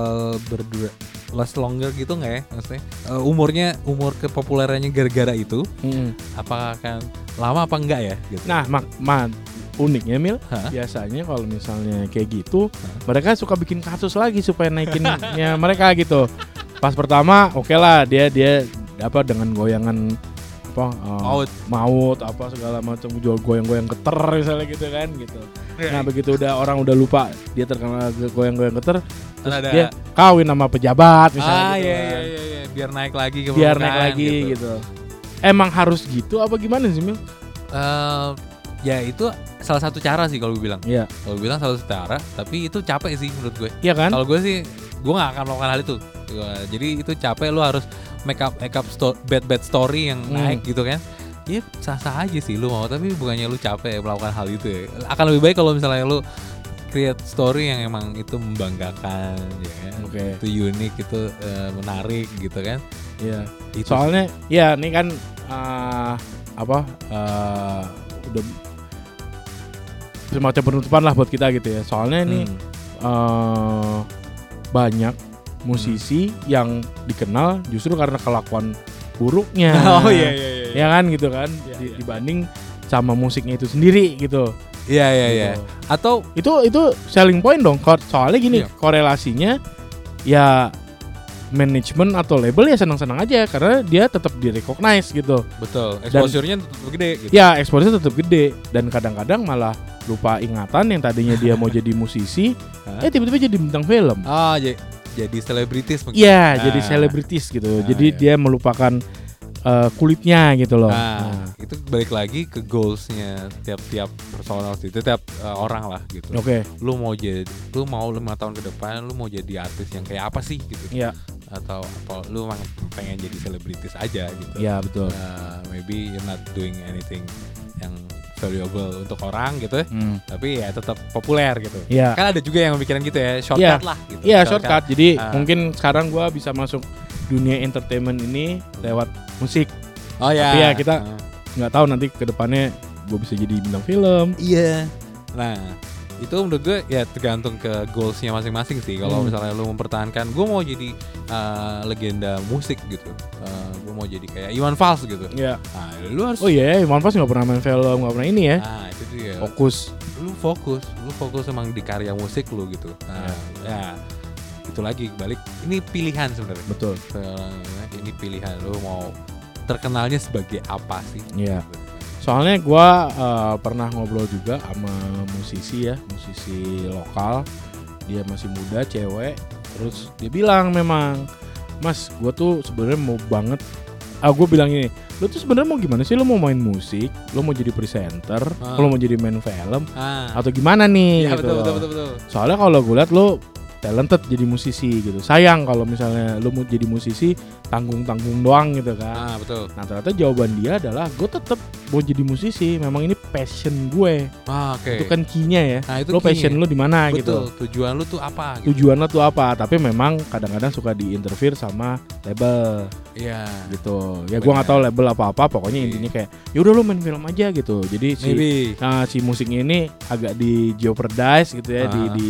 berdua 0.48 0.90
last 1.28 1.60
longer 1.60 1.92
gitu 1.92 2.16
nggak 2.16 2.32
ya 2.32 2.42
maksudnya 2.48 2.80
Eh, 3.04 3.20
umurnya 3.20 3.76
umur 3.84 4.16
kepopulerannya 4.16 4.88
gara-gara 4.88 5.36
itu 5.36 5.60
Hmm. 5.84 6.16
apakah 6.32 6.72
akan 6.80 7.04
lama 7.36 7.68
apa 7.68 7.76
enggak 7.76 8.00
ya 8.00 8.16
gitu 8.32 8.44
Nah, 8.48 8.64
mak 8.64 8.88
mak 8.96 9.28
uniknya 9.76 10.16
Mil, 10.18 10.40
Hah? 10.48 10.72
biasanya 10.72 11.22
kalau 11.22 11.46
misalnya 11.46 12.08
kayak 12.10 12.42
gitu, 12.42 12.66
mereka 13.06 13.38
suka 13.38 13.54
bikin 13.54 13.78
kasus 13.78 14.10
lagi 14.16 14.42
supaya 14.42 14.72
naikinnya 14.72 15.14
mereka 15.62 15.94
gitu. 15.94 16.26
Pas 16.82 16.90
pertama, 16.90 17.54
oke 17.54 17.70
lah 17.70 18.02
dia 18.02 18.26
dia 18.26 18.66
apa 18.98 19.22
dengan 19.22 19.50
goyangan 19.50 20.12
apa 20.68 20.84
eh, 20.94 21.22
Maut. 21.24 21.50
maut 21.66 22.18
apa 22.20 22.44
segala 22.50 22.78
macam 22.78 23.10
jual 23.18 23.38
goyang-goyang 23.40 23.88
geter 23.88 24.18
misalnya 24.32 24.66
gitu 24.68 24.86
kan 24.86 25.08
gitu. 25.10 25.40
Iya. 25.74 25.90
Nah 25.90 26.00
begitu 26.02 26.28
udah 26.34 26.52
orang 26.54 26.76
udah 26.78 26.94
lupa 26.94 27.30
dia 27.52 27.64
terkenal 27.64 28.10
ge- 28.12 28.30
goyang-goyang 28.30 28.76
geter, 28.78 29.02
terus 29.42 29.54
ada 29.54 29.70
dia 29.70 29.86
kawin 30.12 30.46
sama 30.46 30.66
pejabat 30.66 31.30
misalnya 31.34 31.64
ah 31.64 31.74
gitu 31.74 31.86
iya 31.86 31.96
kan. 31.96 32.06
iya 32.06 32.22
iya 32.22 32.40
iya. 32.42 32.62
biar 32.70 32.90
naik 32.94 33.14
lagi 33.14 33.38
ke 33.42 33.50
biar 33.50 33.76
naik 33.76 33.98
lagi 33.98 34.28
gitu. 34.54 34.72
Emang 35.38 35.70
harus 35.70 36.02
gitu 36.06 36.38
apa 36.38 36.54
gimana 36.54 36.86
sih 36.90 37.02
Mil? 37.02 37.14
Eh, 37.68 38.30
ya 38.82 39.02
itu 39.02 39.26
salah 39.58 39.82
satu 39.82 39.98
cara 39.98 40.26
sih 40.26 40.38
kalau 40.38 40.54
gue 40.54 40.62
bilang 40.62 40.78
Iya, 40.86 41.10
kalau 41.22 41.34
gue 41.34 41.44
bilang 41.44 41.58
salah 41.58 41.74
satu 41.74 41.86
cara 41.86 42.16
tapi 42.34 42.70
itu 42.70 42.78
capek 42.78 43.18
sih 43.18 43.26
menurut 43.34 43.54
gue 43.58 43.70
iya 43.82 43.90
kan? 43.90 44.14
kalau 44.14 44.22
gue 44.22 44.38
sih 44.38 44.56
gue 44.98 45.12
nggak 45.12 45.30
akan 45.34 45.42
melakukan 45.42 45.70
hal 45.70 45.80
itu 45.82 45.94
jadi 46.70 46.86
itu 47.02 47.12
capek 47.14 47.50
lu 47.50 47.58
harus 47.58 47.82
make 48.28 48.38
up 48.38 48.52
make 48.58 48.76
up 48.76 48.84
sto- 48.86 49.16
bad 49.24 49.42
bad 49.42 49.62
story 49.62 50.12
yang 50.12 50.20
Hmm. 50.22 50.36
naik 50.36 50.60
gitu 50.62 50.84
kan 50.84 51.00
Iya 51.48 51.64
sah 51.80 51.96
sah 51.96 52.12
aja 52.20 52.36
sih 52.38 52.54
lu 52.54 52.68
mau 52.68 52.84
tapi 52.84 53.08
bukannya 53.10 53.48
lu 53.48 53.56
capek 53.56 53.98
melakukan 53.98 54.30
hal 54.30 54.46
itu 54.46 54.68
ya 54.68 54.80
akan 55.08 55.24
lebih 55.26 55.42
baik 55.42 55.56
kalau 55.56 55.72
misalnya 55.72 56.04
lu 56.04 56.20
create 56.88 57.16
story 57.22 57.68
yang 57.68 57.80
emang 57.82 58.12
itu 58.14 58.36
membanggakan 58.36 59.32
ya 59.58 59.72
kan? 59.80 59.92
Oke. 60.04 60.24
itu 60.36 60.68
unik 60.68 60.92
itu 60.98 61.20
eh, 61.40 61.70
menarik 61.72 62.28
gitu 62.36 62.60
kan 62.60 62.78
Iya. 63.18 63.48
itu 63.72 63.88
Soalnya 63.88 64.28
ya 64.46 64.76
ini 64.76 64.88
kan 64.88 65.08
eh, 65.48 66.14
apa 66.54 66.78
eh, 67.08 67.82
udah 68.28 68.44
semacam 70.28 70.62
penutupan 70.62 71.00
lah 71.00 71.12
buat 71.12 71.28
kita 71.28 71.48
gitu 71.50 71.68
ya. 71.70 71.82
Soalnya 71.82 72.20
ini 72.24 72.40
Hmm. 72.44 72.56
eh, 73.00 73.96
banyak 74.68 75.14
musisi 75.62 76.30
yang 76.44 76.78
dikenal 77.04 77.58
justru 77.68 77.94
karena 77.94 78.16
kelakuan 78.16 78.76
buruknya. 79.16 79.74
oh 79.98 80.08
iya 80.08 80.30
iya 80.30 80.48
iya 80.52 80.66
Ya 80.68 80.86
kan 80.88 81.08
gitu 81.08 81.26
kan 81.28 81.48
Iya, 81.64 81.74
Di- 81.74 81.86
iya. 81.86 81.96
dibanding 81.96 82.38
sama 82.86 83.12
musiknya 83.12 83.54
itu 83.54 83.66
sendiri 83.66 84.14
gitu. 84.14 84.52
iya 84.86 85.10
iya 85.10 85.28
iya 85.28 85.50
Gitu. 85.52 85.64
atau 85.86 86.14
Itu 86.32 86.52
itu 86.62 86.80
selling 87.06 87.38
point 87.38 87.58
dong. 87.58 87.76
Soalnya 88.06 88.38
gini, 88.38 88.58
Iya. 88.62 88.68
korelasinya 88.74 89.58
ya 90.22 90.70
manajemen 91.48 92.12
atau 92.12 92.36
label 92.36 92.68
ya 92.68 92.76
senang-senang 92.76 93.18
aja 93.18 93.48
karena 93.48 93.80
dia 93.80 94.04
tetap 94.04 94.36
di 94.36 94.52
recognize 94.52 95.08
gitu. 95.10 95.48
betul 95.56 95.96
exposure-nya 96.02 96.60
tetap 96.60 96.88
gede 96.92 97.10
gitu 97.18 97.30
Ya 97.32 97.56
exposure 97.56 97.88
tetap 97.90 98.12
gede 98.14 98.52
dan 98.68 98.86
kadang-kadang 98.86 99.40
malah 99.42 99.72
lupa 100.04 100.36
ingatan 100.38 100.84
yang 100.88 101.00
tadinya 101.00 101.32
dia 101.34 101.52
mau 101.52 101.72
jadi 101.72 101.92
musisi, 101.92 102.52
eh 103.00 103.08
tiba-tiba 103.08 103.40
jadi 103.40 103.56
bintang 103.56 103.80
film. 103.82 104.20
ah 104.24 104.56
jadi 104.56 104.76
jadi 105.18 105.38
selebritis 105.42 106.06
mungkin 106.06 106.22
Iya, 106.22 106.42
Nah. 106.54 106.62
jadi 106.70 106.80
selebritis 106.86 107.44
gitu. 107.50 107.66
Nah, 107.66 107.82
jadi 107.82 108.06
iya. 108.14 108.16
dia 108.16 108.34
melupakan 108.38 108.92
eh, 109.58 109.88
kulitnya 109.98 110.54
gitu 110.54 110.78
loh. 110.78 110.94
Nah, 110.94 111.18
Nah, 111.18 111.46
itu 111.58 111.74
balik 111.90 112.14
lagi 112.14 112.46
ke 112.46 112.62
goalsnya 112.62 113.50
tiap-tiap 113.66 114.06
personal 114.30 114.78
sih, 114.78 114.88
itu 114.88 115.02
tiap 115.02 115.18
uh, 115.42 115.58
orang 115.58 115.90
lah 115.90 116.02
gitu. 116.08 116.30
Oke, 116.38 116.62
Lu 116.78 116.94
mau 116.94 117.12
jadi, 117.12 117.42
lu 117.74 117.82
mau 117.84 118.06
lima 118.08 118.38
tahun 118.38 118.54
ke 118.54 118.62
depan, 118.70 119.02
lu 119.02 119.18
mau 119.18 119.26
jadi 119.26 119.66
artis 119.66 119.90
yang 119.90 120.06
kayak 120.06 120.30
apa 120.30 120.40
sih 120.40 120.62
gitu? 120.62 120.86
Iya. 120.94 121.10
Atau 121.50 121.82
apa? 121.82 122.22
Lu 122.30 122.46
emang 122.46 122.60
pengen 122.94 123.18
jadi 123.18 123.36
selebritis 123.42 123.98
aja 123.98 124.30
gitu? 124.30 124.52
Iya 124.56 124.78
betul. 124.78 125.10
Uh, 125.10 125.58
maybe 125.68 126.14
you're 126.14 126.24
not 126.24 126.38
doing 126.54 126.78
anything 126.86 127.26
yang 127.82 127.92
valuable 128.38 129.02
untuk 129.02 129.18
orang 129.20 129.58
gitu, 129.58 129.82
ya, 129.82 129.86
Hmm. 129.86 130.16
tapi 130.24 130.48
ya 130.58 130.70
tetap 130.70 130.96
populer 131.10 131.54
gitu. 131.60 131.78
Iya. 131.86 132.14
Kan 132.14 132.30
ada 132.30 132.40
juga 132.40 132.58
yang 132.62 132.74
mikirin 132.74 133.02
gitu 133.02 133.18
ya, 133.18 133.42
shortcut 133.42 133.82
lah 133.82 133.98
gitu. 134.06 134.22
Iya 134.22 134.38
shortcut. 134.46 134.82
Jadi 134.86 135.08
Ah. 135.14 135.34
mungkin 135.34 135.74
sekarang 135.74 136.08
gua 136.08 136.30
bisa 136.30 136.50
masuk 136.50 136.80
dunia 137.26 137.60
entertainment 137.60 138.16
ini 138.18 138.62
lewat 138.80 139.10
musik. 139.38 139.68
Oh 140.16 140.30
ya. 140.30 140.50
Tapi 140.50 140.58
ya 140.58 140.70
kita- 140.72 141.02
Uh. 141.04 141.18
Nggak 141.58 141.72
tahu 141.74 141.84
nanti 141.84 142.06
ke 142.06 142.22
depannya 142.22 142.70
gue 143.04 143.18
bisa 143.18 143.34
jadi 143.34 143.58
bintang 143.58 143.82
film. 143.82 144.26
Iya. 144.38 144.86
Nah, 145.34 145.58
itu 146.18 146.34
menurut 146.34 146.62
gue 146.62 146.78
ya 146.90 147.06
tergantung 147.06 147.54
ke 147.56 147.86
goalsnya 147.94 148.34
masing-masing 148.34 148.82
sih. 148.82 148.98
Kalau 148.98 149.22
Hmm. 149.22 149.30
misalnya 149.30 149.54
lu 149.54 149.70
mempertahankan, 149.70 150.34
gue 150.34 150.44
mau 150.44 150.58
jadi 150.60 150.90
uh, 151.30 151.86
legenda 151.86 152.42
musik 152.50 152.78
gitu. 152.86 153.10
Uh, 153.38 153.70
gue 153.86 153.92
mau 153.94 154.06
jadi 154.06 154.26
kayak 154.26 154.50
Iwan 154.52 154.74
Fals 154.74 155.06
gitu. 155.06 155.26
Iya. 155.32 155.56
Nah, 155.74 155.90
lu 156.10 156.22
harus. 156.26 156.42
Oh 156.42 156.50
iya, 156.50 156.82
Iwan 156.82 156.98
Fals 156.98 157.14
nggak 157.14 157.30
pernah 157.30 157.44
main 157.46 157.62
film, 157.62 158.02
nggak 158.02 158.14
pernah 158.18 158.28
ini 158.28 158.42
ya. 158.50 158.58
Nah, 158.58 158.86
itu 158.90 159.02
dia. 159.14 159.34
Fokus. 159.38 159.94
Lu 160.18 160.34
fokus, 160.34 160.82
lu 161.06 161.10
fokus 161.14 161.46
emang 161.46 161.70
di 161.70 161.78
karya 161.78 162.10
musik 162.10 162.50
lu 162.50 162.66
gitu. 162.68 162.90
Nah, 163.06 163.30
ya. 163.62 163.94
Itu 164.66 164.82
lagi 164.82 165.08
balik. 165.14 165.38
Ini 165.64 165.78
pilihan 165.80 166.34
sebenarnya. 166.34 166.66
Betul. 166.66 166.98
Ini 167.94 168.10
pilihan 168.18 168.58
lu 168.66 168.74
mau 168.82 169.08
terkenalnya 169.64 170.18
sebagai 170.20 170.60
apa 170.66 170.98
sih? 171.14 171.22
Iya. 171.38 171.62
Gitu. 171.62 171.78
Soalnya 172.28 172.60
gua 172.60 173.08
eh, 173.08 173.54
pernah 173.64 173.88
ngobrol 173.88 174.28
juga 174.28 174.60
sama 174.60 174.92
musisi 175.32 175.88
ya, 175.88 175.96
musisi 176.12 176.84
lokal. 176.84 177.40
Dia 178.04 178.20
masih 178.28 178.52
muda, 178.52 178.84
cewek. 178.84 179.32
Terus 179.72 180.12
dia 180.20 180.28
bilang 180.28 180.76
memang, 180.76 181.24
Mas, 181.80 182.12
gua 182.20 182.28
tuh 182.28 182.60
sebenarnya 182.60 183.00
mau 183.00 183.16
banget. 183.32 183.64
Ah, 184.18 184.34
gue 184.34 184.50
bilang 184.50 184.66
ini, 184.66 184.90
lu 185.22 185.30
tuh 185.30 185.38
sebenarnya 185.38 185.70
mau 185.70 185.78
gimana 185.78 186.02
sih? 186.02 186.18
Lu 186.18 186.26
mau 186.26 186.42
main 186.42 186.58
musik, 186.58 187.06
lu 187.32 187.40
mau 187.40 187.54
jadi 187.54 187.70
presenter, 187.70 188.42
Ah. 188.58 188.74
lu 188.74 188.90
mau 188.90 188.98
jadi 188.98 189.14
main 189.14 189.38
film, 189.38 189.86
Ah. 189.94 190.34
atau 190.34 190.50
gimana 190.50 190.90
nih? 190.90 191.30
Iya 191.30 191.38
gitu 191.38 191.46
betul, 191.46 191.54
betul 191.62 191.72
betul 191.78 191.88
betul. 191.94 192.10
Soalnya 192.26 192.58
kalau 192.58 192.82
gue 192.82 192.94
liat 192.98 193.10
lu 193.14 193.38
talented 193.78 194.26
jadi 194.26 194.42
musisi 194.42 194.90
gitu. 195.00 195.18
Sayang 195.18 195.62
kalau 195.62 195.82
misalnya 195.82 196.36
lu 196.38 196.50
mau 196.50 196.62
jadi 196.62 196.82
musisi 196.84 197.32
tanggung-tanggung 197.68 198.40
doang 198.40 198.74
gitu 198.74 198.96
kan. 198.96 199.14
Ah, 199.14 199.36
betul. 199.36 199.68
Nah 199.72 199.84
ternyata 199.84 200.10
jawaban 200.10 200.50
dia 200.58 200.76
adalah 200.76 201.06
gue 201.10 201.28
tetap 201.28 201.58
mau 201.88 202.00
jadi 202.00 202.22
musisi. 202.22 202.76
Memang 202.76 203.04
ini 203.04 203.14
passion 203.14 203.72
gue. 203.88 204.26
Ah, 204.44 204.74
oke. 204.74 204.98
Itu 204.98 205.04
kan 205.04 205.20
key-nya 205.22 205.62
ya. 205.62 205.80
Nah, 205.84 205.96
itu 206.00 206.10
Lo 206.10 206.18
passion 206.18 206.52
lu 206.52 206.64
di 206.64 206.74
mana 206.74 207.08
Betul. 207.08 207.18
gitu. 207.20 207.36
Tujuan 207.66 207.94
lu 207.94 208.04
tuh 208.04 208.18
apa 208.18 208.58
gitu. 208.58 208.72
Tujuan 208.72 208.96
lo 208.96 209.06
tuh 209.06 209.22
apa? 209.22 209.54
Tapi 209.54 209.76
memang 209.76 210.18
kadang-kadang 210.26 210.72
suka 210.72 210.90
diinterfere 210.92 211.54
sama 211.54 211.96
label 212.24 212.88
Iya. 213.14 213.44
gitu. 213.70 214.24
Ya 214.26 214.38
gue 214.38 214.48
nggak 214.48 214.66
tahu 214.66 214.80
label 214.80 215.06
apa-apa. 215.12 215.44
Pokoknya 215.48 215.78
Iya. 215.78 215.86
intinya 215.86 216.10
kayak 216.10 216.28
yaudah 216.50 216.72
lu 216.72 216.82
main 216.82 216.98
film 216.98 217.22
aja 217.22 217.46
gitu. 217.50 217.84
Jadi 217.84 218.08
si 218.16 218.26
Maybe. 218.32 218.52
Nah, 218.80 219.04
si 219.04 219.20
musiknya 219.20 219.60
ini 219.60 219.78
agak 220.08 220.34
di 220.34 220.72
jeopardize 220.74 221.52
gitu 221.52 221.70
ya, 221.70 221.86
di 221.86 222.00
Ah. 222.00 222.10
di 222.10 222.26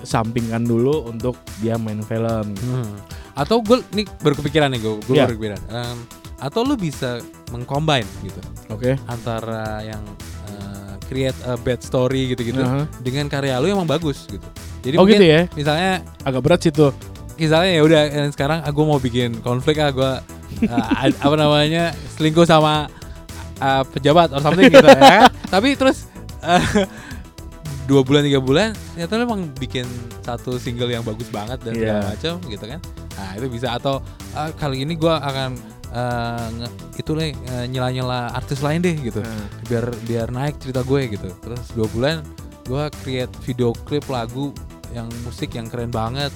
sampingkan 0.00 0.62
dulu 0.62 1.06
untuk 1.06 1.34
dia 1.58 1.74
main 1.74 2.00
film. 2.00 2.54
Hmm. 2.54 2.92
Atau 3.32 3.60
gue 3.60 3.82
nih 3.92 4.06
baru 4.18 4.34
kepikiran 4.36 4.68
nih 4.68 4.80
gue, 4.80 4.94
gue 5.00 5.14
Iya. 5.14 5.24
baru 5.24 5.34
kepikiran. 5.34 5.60
Em, 5.68 5.98
atau 6.38 6.60
lu 6.62 6.74
bisa 6.74 7.18
mengcombine 7.50 8.06
gitu 8.20 8.38
Oke. 8.68 8.94
antara 9.04 9.82
yang 9.82 10.02
eh, 10.46 10.94
create 11.04 11.34
a 11.42 11.54
bad 11.56 11.80
story 11.80 12.30
gitu-gitu 12.30 12.58
Aha. 12.58 12.86
dengan 12.98 13.26
karya 13.26 13.58
lu 13.58 13.66
yang 13.66 13.78
emang 13.78 13.90
bagus 13.90 14.26
gitu. 14.26 14.46
Jadi 14.78 14.94
Oh 14.94 15.02
mungkin 15.02 15.18
gitu 15.18 15.26
ya, 15.26 15.40
misalnya 15.52 15.92
agak 16.22 16.42
berat 16.42 16.60
sih 16.62 16.70
tuh. 16.70 16.94
misalnya 17.34 17.70
ya 17.70 17.82
udah 17.82 18.02
sekarang 18.30 18.62
aku 18.62 18.80
mau 18.82 18.98
bikin 18.98 19.38
konflik 19.38 19.78
ah 19.78 19.90
gue 19.90 20.12
apa 21.22 21.34
namanya 21.34 21.90
selingkuh 22.12 22.42
sama 22.42 22.90
eh, 23.56 23.82
pejabat 23.88 24.30
or 24.30 24.40
something 24.40 24.66
gitu 24.66 24.82
ya? 24.82 25.30
Tapi 25.54 25.74
terus 25.74 26.06
eh, 26.40 26.62
dua 27.88 28.04
bulan 28.04 28.20
tiga 28.22 28.38
bulan 28.38 28.68
ternyata 28.92 29.12
lu 29.14 29.24
emang 29.24 29.42
bikin 29.56 29.88
satu 30.20 30.56
single 30.56 30.86
yang 30.86 31.00
bagus 31.00 31.26
banget 31.28 31.56
dan 31.58 31.72
segala 31.72 31.98
Iya. 31.98 32.08
macam 32.12 32.32
gitu 32.46 32.64
kan. 32.66 32.80
Nah 33.16 33.30
itu 33.34 33.46
bisa 33.48 33.68
atau 33.72 34.04
ah, 34.32 34.52
kali 34.52 34.84
ini 34.84 34.92
gua 34.92 35.18
akan 35.18 35.56
nge- 36.54 36.74
itu 36.96 37.10
nih 37.12 37.30
eh, 37.32 37.66
nyela-nyela 37.66 38.30
artis 38.30 38.60
lain 38.60 38.78
deh 38.78 38.92
gitu 38.94 39.18
Nah, 39.18 39.40
biar 39.64 39.84
biar 40.04 40.28
naik 40.28 40.60
cerita 40.60 40.82
gue 40.82 41.00
gitu 41.08 41.28
terus 41.38 41.64
dua 41.72 41.88
bulan 41.88 42.16
gue 42.62 42.82
create 43.00 43.32
video 43.40 43.72
klip 43.78 44.04
lagu 44.06 44.52
yang 44.90 45.08
musik 45.22 45.48
yang 45.50 45.64
keren 45.64 45.88
banget 45.88 46.28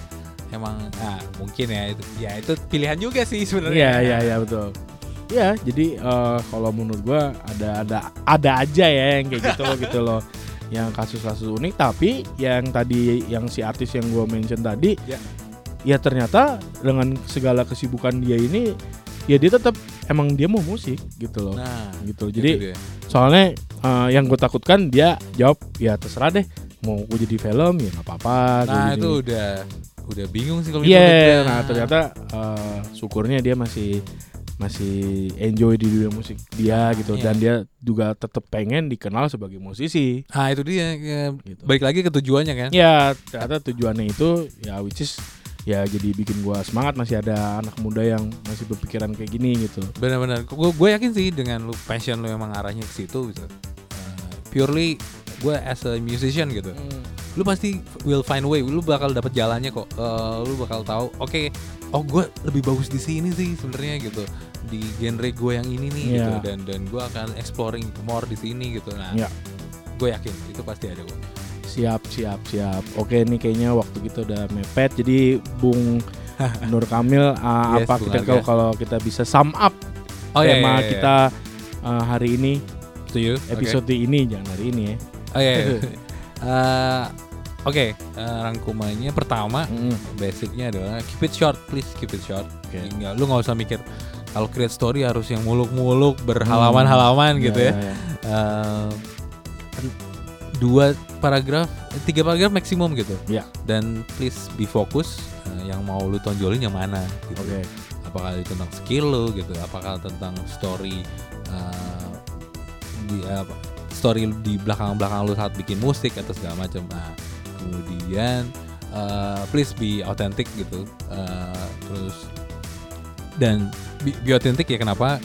emang 0.49 0.77
ah 0.99 1.21
mungkin 1.37 1.69
ya 1.69 1.83
itu 1.89 2.03
ya 2.19 2.31
itu 2.35 2.53
pilihan 2.67 2.97
juga 2.97 3.23
sih 3.23 3.45
sebenarnya 3.45 3.77
Iya 3.77 3.93
iya 4.01 4.17
iya 4.23 4.37
betul. 4.39 4.73
Iya, 5.29 5.49
jadi 5.59 5.87
eh, 5.97 6.39
kalau 6.47 6.71
menurut 6.71 7.01
gua 7.03 7.23
ada 7.47 7.81
ada 7.81 7.99
ada 8.23 8.51
aja 8.59 8.85
ya 8.85 9.05
yang 9.17 9.29
kayak 9.29 9.43
gitu 9.49 9.63
loh 9.63 9.77
gitu 9.79 9.99
loh. 10.03 10.21
Yang 10.73 10.89
kasus-kasus 10.97 11.53
unik 11.53 11.75
tapi 11.77 12.11
yang 12.35 12.65
tadi 12.67 13.21
yang 13.27 13.45
si 13.47 13.61
artis 13.61 13.93
yang 13.93 14.09
gua 14.09 14.25
mention 14.25 14.59
tadi 14.59 14.97
Ya. 15.05 15.21
ya 15.85 15.97
ternyata 15.99 16.57
dengan 16.81 17.13
segala 17.27 17.63
kesibukan 17.63 18.17
dia 18.17 18.35
ini 18.35 18.73
ya 19.25 19.37
dia 19.37 19.53
tetap 19.53 19.77
emang 20.07 20.33
dia 20.33 20.49
mau 20.49 20.59
musik 20.61 20.97
gitu 21.15 21.39
loh. 21.43 21.55
nah 21.55 21.93
gitu. 22.03 22.27
itu 22.27 22.41
Jadi 22.41 22.51
soalnya 23.05 23.53
eh, 23.79 24.09
yang 24.11 24.25
gue 24.25 24.35
takutkan 24.35 24.89
dia 24.89 25.15
jawab 25.33 25.61
ya 25.77 25.95
terserah 25.95 26.33
deh 26.33 26.47
mau 26.83 26.99
gue 26.99 27.19
jadi 27.21 27.37
film 27.41 27.79
ya 27.79 27.91
nggak 27.93 28.07
apa-apa 28.09 28.39
nah 28.65 28.75
jadi- 28.89 28.97
itu 28.97 29.09
udah 29.23 29.49
udah 30.03 30.27
bingung 30.29 30.59
sih 30.61 30.71
kalau 30.71 30.83
Iya, 30.83 30.99
gitu. 30.99 31.39
nah 31.45 31.59
ternyata 31.63 31.99
eh, 32.33 32.79
syukurnya 32.93 33.39
dia 33.39 33.55
masih 33.55 34.03
masih 34.63 35.29
enjoy 35.43 35.75
di 35.75 35.91
dunia 35.91 36.11
musik 36.15 36.39
dia 36.55 36.95
gitu. 36.95 37.19
Iya. 37.19 37.23
dan 37.27 37.35
dia 37.43 37.55
juga 37.83 38.15
tetap 38.15 38.47
pengen 38.47 38.87
dikenal 38.87 39.27
sebagai 39.27 39.59
musisi. 39.59 40.23
Nah 40.31 40.55
itu 40.55 40.63
dia 40.63 40.95
ya, 40.95 41.23
gitu. 41.35 41.63
balik 41.67 41.83
lagi 41.83 42.01
ke 42.07 42.11
tujuannya 42.15 42.55
kan? 42.55 42.71
Ya 42.71 43.19
ternyata 43.27 43.59
tujuannya 43.75 44.07
itu 44.15 44.47
ya 44.63 44.79
which 44.79 45.03
is 45.03 45.19
ya 45.63 45.87
jadi 45.87 46.11
bikin 46.15 46.43
gua 46.43 46.63
semangat 46.63 46.99
masih 46.99 47.23
ada 47.23 47.63
anak 47.63 47.75
muda 47.83 48.03
yang 48.03 48.31
masih 48.47 48.67
berpikiran 48.71 49.11
kayak 49.15 49.31
gini 49.35 49.67
gitu. 49.67 49.83
benar-benar. 49.99 50.47
Gue 50.47 50.71
gue 50.71 50.89
yakin 50.95 51.11
sih 51.11 51.35
dengan 51.35 51.67
lu 51.67 51.75
passion 51.87 52.23
lu 52.23 52.31
emang 52.31 52.55
arahnya 52.55 52.87
ke 52.87 52.95
situ 53.03 53.35
gitu. 53.35 53.45
Eh, 53.99 54.35
purely 54.55 54.99
gue 55.43 55.55
as 55.59 55.83
a 55.87 55.99
musician 55.99 56.51
gitu. 56.55 56.71
Lu 57.35 57.43
pasti 57.43 57.83
will 58.07 58.23
find 58.23 58.47
way. 58.47 58.63
Lu 58.63 58.83
bakal 58.83 59.11
dapet 59.11 59.35
jalannya 59.35 59.75
kok. 59.75 59.91
Eh, 59.99 60.39
lu 60.47 60.55
bakal 60.59 60.87
tahu 60.87 61.11
oke 61.19 61.51
oh 61.93 62.03
gue 62.05 62.25
lebih 62.49 62.63
bagus 62.65 62.89
di 62.89 63.01
sini 63.01 63.29
sih 63.33 63.53
sebenarnya 63.57 64.09
gitu 64.11 64.25
di 64.69 64.81
genre 64.97 65.29
gue 65.29 65.53
yang 65.53 65.69
ini 65.69 65.89
nih 65.93 66.05
gitu 66.17 66.33
Iya. 66.33 66.45
dan 66.45 66.59
dan 66.65 66.81
gue 66.89 67.03
akan 67.03 67.29
exploring 67.37 67.85
more 68.09 68.25
di 68.25 68.37
sini 68.37 68.77
gitu 68.81 68.93
nah 68.97 69.13
Iya. 69.13 69.29
gue 70.01 70.09
yakin 70.11 70.35
itu 70.51 70.63
pasti 70.65 70.89
ada 70.89 71.05
kok 71.05 71.21
Siap, 71.73 72.05
siap, 72.13 72.37
siap. 72.53 72.85
Oke, 73.01 73.25
ini 73.25 73.41
kayaknya 73.41 73.73
waktu 73.73 74.05
kita 74.05 74.29
udah 74.29 74.45
mepet. 74.53 74.93
Jadi 74.93 75.41
Bung 75.57 76.05
Nur 76.69 76.85
Kamil, 76.85 77.33
uh, 77.33 77.81
Yes, 77.81 77.89
apa 77.89 77.95
kita 77.97 78.19
kalau 78.29 78.43
kalau 78.45 78.69
kita 78.77 79.01
bisa 79.01 79.25
sum 79.25 79.57
up 79.57 79.73
oh 80.37 80.45
iya, 80.45 80.61
tema 80.61 80.69
iya, 80.69 80.77
iya. 80.77 80.89
kita 80.93 81.15
uh, 81.81 82.03
hari 82.05 82.37
ini, 82.37 82.61
episode 83.49 83.89
ini, 83.89 84.29
jangan 84.29 84.49
hari 84.53 84.65
ini 84.69 84.83
ya. 84.85 84.97
oh 85.33 85.41
iya, 85.41 85.53
iya. 85.57 85.79
Eh, 86.45 87.05
oke 87.63 87.85
eh, 87.89 87.95
rangkumannya 88.17 89.11
pertama 89.11 89.65
Mm. 89.65 89.95
basicnya 90.17 90.69
adalah 90.69 90.99
keep 91.03 91.23
it 91.23 91.33
short 91.33 91.57
please 91.67 91.87
keep 91.97 92.11
it 92.11 92.21
short 92.21 92.47
Oke. 92.65 92.79
Nggak- 92.91 93.15
lu 93.15 93.25
nggak 93.25 93.43
usah 93.43 93.55
mikir 93.55 93.79
kalau 94.31 94.47
create 94.47 94.71
story 94.71 95.03
harus 95.03 95.29
yang 95.29 95.41
muluk-muluk 95.43 96.17
berhalaman-halaman 96.23 97.37
gitu 97.39 97.61
ya 97.61 97.73
ya. 97.75 97.95
Eh, 98.25 98.89
dua 100.57 100.93
paragraf 101.19 101.67
eh, 101.91 102.01
tiga 102.03 102.23
paragraf 102.23 102.49
maksimum 102.49 102.95
gitu 102.95 103.15
Ya. 103.27 103.43
dan 103.65 104.07
please 104.15 104.47
be 104.53 104.65
fokus 104.65 105.19
eh, 105.51 105.69
yang 105.69 105.83
mau 105.83 106.01
lu 106.01 106.17
tonjolin 106.19 106.61
yang 106.61 106.73
mana 106.73 107.03
gitu 107.27 107.43
Oke. 107.43 107.61
apakah 108.05 108.37
itu 108.37 108.47
tentang 108.49 108.73
skill 108.73 109.05
lu 109.05 109.25
gitu 109.33 109.53
apakah 109.61 109.99
tentang 109.99 110.33
story 110.47 111.03
eh, 111.49 112.09
di 113.05 113.21
apa 113.27 113.55
story 113.91 114.25
di 114.41 114.57
belakang 114.57 114.95
belakang 114.95 115.27
lu 115.27 115.35
saat 115.35 115.53
bikin 115.53 115.77
musik 115.77 116.15
atau 116.15 116.33
segala 116.33 116.63
macam 116.63 116.87
nah 116.89 117.11
kemudian 117.63 118.43
eh, 118.91 119.41
please 119.49 119.73
be 119.73 120.03
authentic 120.03 120.51
gitu 120.55 120.83
Eh, 121.09 121.67
terus 121.83 122.17
dan 123.37 123.69
be, 124.01 124.13
be 124.21 124.33
authentic 124.33 124.65
ya 124.65 124.77
kenapa 124.77 125.17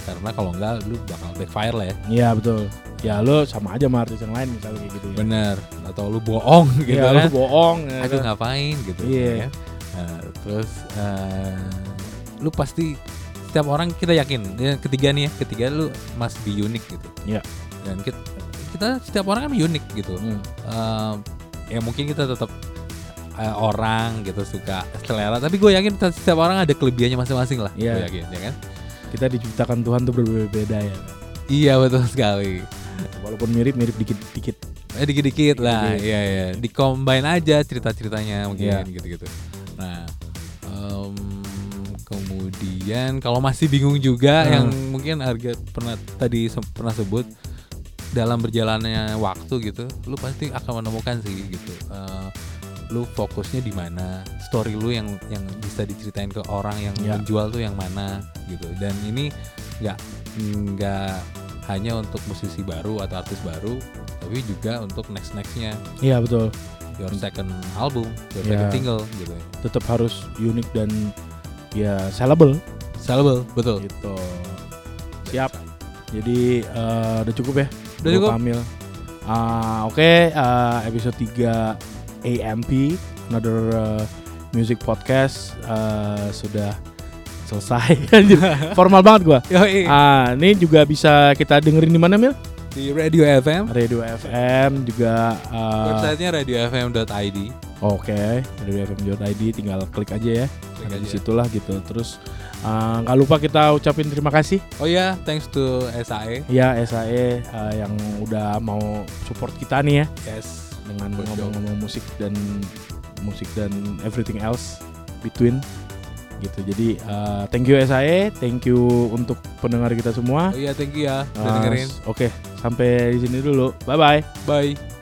karena 0.00 0.30
kalau 0.32 0.50
enggak 0.50 0.80
lu 0.84 0.96
bakal 1.04 1.30
backfire 1.34 1.74
lah 1.74 1.86
ya 1.86 1.96
Iya 2.08 2.28
betul. 2.32 2.62
Ya 3.00 3.16
lo 3.20 3.44
sama 3.44 3.76
aja 3.76 3.84
sama 3.84 4.04
artis 4.04 4.20
yang 4.20 4.32
lain 4.32 4.48
misalnya 4.50 4.76
kayak 4.78 4.92
gitu 4.94 5.06
ya. 5.06 5.16
bener 5.16 5.54
atau 5.86 6.04
lu 6.08 6.20
bohong 6.20 6.68
gitu 6.82 6.96
Iya, 6.96 7.04
kan 7.06 7.14
lo 7.18 7.30
bohong. 7.30 7.78
ya 7.86 7.98
aduh 8.02 8.12
kan? 8.14 8.24
ngapain 8.26 8.76
gitu 8.82 9.02
Iya. 9.04 9.32
ya. 9.36 9.48
Nah, 9.90 10.16
terus 10.40 10.70
eh, 10.94 11.60
lu 12.38 12.48
pasti 12.48 12.96
setiap 13.44 13.66
orang 13.66 13.92
kita 13.92 14.12
yakin 14.14 14.40
ya, 14.56 14.72
ketiga 14.78 15.10
nih 15.10 15.26
ya 15.26 15.30
ketiga 15.36 15.64
lu 15.68 15.86
must 16.14 16.40
be 16.40 16.50
unique 16.50 16.84
gitu 16.86 17.08
Iya. 17.26 17.40
dan 17.82 18.00
kita, 18.00 18.16
kita 18.70 18.88
setiap 19.02 19.26
orang 19.26 19.48
kan 19.48 19.52
unik 19.54 19.84
gitu 19.94 20.16
Hmm. 20.16 20.40
Eh, 20.66 21.14
ya 21.70 21.78
mungkin 21.78 22.04
kita 22.04 22.26
tetap 22.26 22.50
eh, 23.32 23.54
orang 23.56 24.20
gitu 24.20 24.42
suka 24.44 24.82
selera 25.00 25.38
tapi 25.38 25.56
gue 25.56 25.70
yakin 25.72 25.94
setiap 26.04 26.36
orang 26.38 26.58
ada 26.58 26.70
kelebihannya 26.70 27.16
masing-masing 27.16 27.58
lah 27.60 27.72
Iya. 27.72 27.94
gue 27.96 28.02
yakin 28.10 28.24
ya 28.28 28.40
kan 28.44 28.54
Kita 29.10 29.26
diciptakan 29.26 29.78
Tuhan 29.80 30.00
tuh 30.02 30.12
berbeda-beda 30.12 30.78
ya. 30.78 30.86
kan? 30.86 31.02
iya 31.46 31.74
betul 31.76 32.04
sekali 32.04 32.62
Walaupun 33.22 33.48
mirip-mirip 33.48 33.96
dikit-dikit. 33.96 34.60
Eh 34.92 35.04
dikit-dikit 35.04 35.56
lah, 35.58 35.88
Dikit-dikit. 35.88 36.04
iya 36.04 36.20
ya. 36.20 36.46
Dicombine 36.52 37.24
aja 37.24 37.56
cerita-ceritanya 37.60 38.44
mungkin 38.44 38.68
Iya. 38.68 38.84
gitu-gitu. 38.84 39.24
Nah, 39.74 40.04
em, 40.68 41.14
kemudian 42.04 43.18
kalau 43.18 43.38
masih 43.38 43.66
bingung 43.66 43.96
juga 43.96 44.42
Hmm. 44.42 44.52
yang 44.52 44.66
mungkin 44.90 45.16
harga 45.18 45.54
pernah 45.70 45.96
tadi 46.16 46.46
pernah 46.68 46.92
sebut 46.92 47.24
dalam 48.10 48.42
berjalannya 48.42 49.14
waktu 49.16 49.70
gitu, 49.70 49.84
lu 50.06 50.16
pasti 50.18 50.50
akan 50.50 50.82
menemukan 50.82 51.22
sih 51.22 51.46
gitu. 51.46 51.72
Eh, 51.90 52.28
lu 52.90 53.06
fokusnya 53.06 53.62
di 53.62 53.70
mana, 53.70 54.26
story 54.50 54.74
lu 54.74 54.90
yang 54.90 55.06
yang 55.30 55.46
bisa 55.62 55.86
diceritain 55.86 56.26
ke 56.26 56.42
orang 56.50 56.74
yang 56.80 56.94
Ya. 56.98 57.14
menjual 57.14 57.54
tuh 57.54 57.62
yang 57.62 57.78
mana 57.78 58.18
gitu. 58.50 58.66
Dan 58.82 58.90
ini 59.06 59.30
nggak 59.78 59.94
nggak 60.74 61.14
hanya 61.70 62.02
untuk 62.02 62.18
musisi 62.26 62.66
baru 62.66 62.98
atau 63.00 63.22
artis 63.22 63.38
baru, 63.46 63.78
tapi 64.18 64.42
juga 64.42 64.82
untuk 64.82 65.06
next 65.08 65.38
nextnya 65.38 65.78
Iya 66.02 66.18
betul. 66.18 66.50
your 66.98 67.14
second 67.14 67.46
album, 67.78 68.10
your 68.34 68.42
Ya. 68.42 68.58
second 68.58 68.70
single 68.74 69.00
gitu. 69.16 69.34
Tetap 69.62 69.84
harus 69.86 70.26
unik 70.36 70.66
dan 70.74 70.90
ya 71.70 72.10
sellable 72.10 72.58
Sellable, 72.98 73.46
betul. 73.54 73.86
gitu. 73.86 74.12
Siap. 75.30 75.54
Jadi 76.10 76.66
eh, 76.66 77.16
udah 77.22 77.34
cukup 77.38 77.54
ya. 77.62 77.68
Udah 78.00 78.10
cukup. 78.10 78.30
Kamil. 78.34 78.58
Ah, 79.22 79.86
Oke, 79.86 80.32
eh, 80.32 80.78
episode 80.88 81.16
3 81.16 81.76
AMP, 82.22 82.96
another 83.28 83.58
eh, 83.70 84.02
music 84.50 84.80
podcast 84.80 85.54
eh, 85.62 86.28
sudah 86.32 86.72
selesai. 87.46 87.94
Formal 88.78 89.02
banget 89.02 89.22
gua. 89.26 89.38
Ah, 89.90 90.32
ini 90.34 90.54
juga 90.54 90.82
bisa 90.82 91.34
kita 91.34 91.60
dengerin 91.60 91.90
di 91.90 92.00
mana 92.00 92.16
Mil? 92.16 92.34
di 92.70 92.94
Radio 92.94 93.26
FM. 93.26 93.74
Radio 93.74 93.98
FM 93.98 94.86
juga. 94.86 95.34
eh, 95.50 95.86
Websitenya 95.90 96.28
radiofm.id. 96.38 97.38
Oke, 97.80 98.44
radio 98.60 98.84
FM.id 98.84 99.40
tinggal 99.56 99.80
klik 99.88 100.12
aja 100.12 100.44
ya. 100.44 100.46
Klik 100.76 100.86
Ada 100.92 100.96
di 100.96 101.08
aja. 101.08 101.12
situlah 101.16 101.46
gitu. 101.48 101.80
Terus 101.80 102.20
eh, 102.60 102.96
nggak 103.02 103.16
lupa 103.16 103.36
kita 103.36 103.72
ucapin 103.72 104.04
terima 104.06 104.28
kasih 104.28 104.60
Oh 104.76 104.84
iya, 104.84 105.16
thanks 105.24 105.48
to 105.48 105.88
SAE. 105.96 106.44
ya 106.46 106.76
SAE 106.84 107.40
eh, 107.40 107.72
yang 107.74 107.92
udah 108.20 108.60
mau 108.60 109.00
support 109.24 109.56
kita 109.56 109.80
nih 109.80 110.04
ya 110.04 110.06
Yes. 110.28 110.76
dengan 110.84 111.16
ngomong-ngomong 111.16 111.80
musik 111.80 112.04
dan 112.20 112.36
musik 113.24 113.48
dan 113.56 113.72
everything 114.04 114.40
else 114.40 114.76
between 115.20 115.64
gitu. 116.40 116.60
Jadi 116.60 116.88
eh, 116.96 117.42
thank 117.48 117.64
you 117.64 117.80
SAE, 117.80 118.28
thank 118.36 118.68
you 118.68 118.76
untuk 119.08 119.40
pendengar 119.64 119.88
kita 119.96 120.12
semua. 120.12 120.52
Oh 120.52 120.60
iya, 120.60 120.76
thank 120.76 120.92
you 120.92 121.08
ya 121.08 121.24
udah 121.32 121.64
dengerin. 121.64 121.88
Oke, 122.04 122.28
sampai 122.60 123.16
di 123.16 123.24
sini 123.24 123.40
dulu. 123.40 123.72
Bye 123.88 123.96
bye. 123.96 124.20
Bye. 124.44 124.99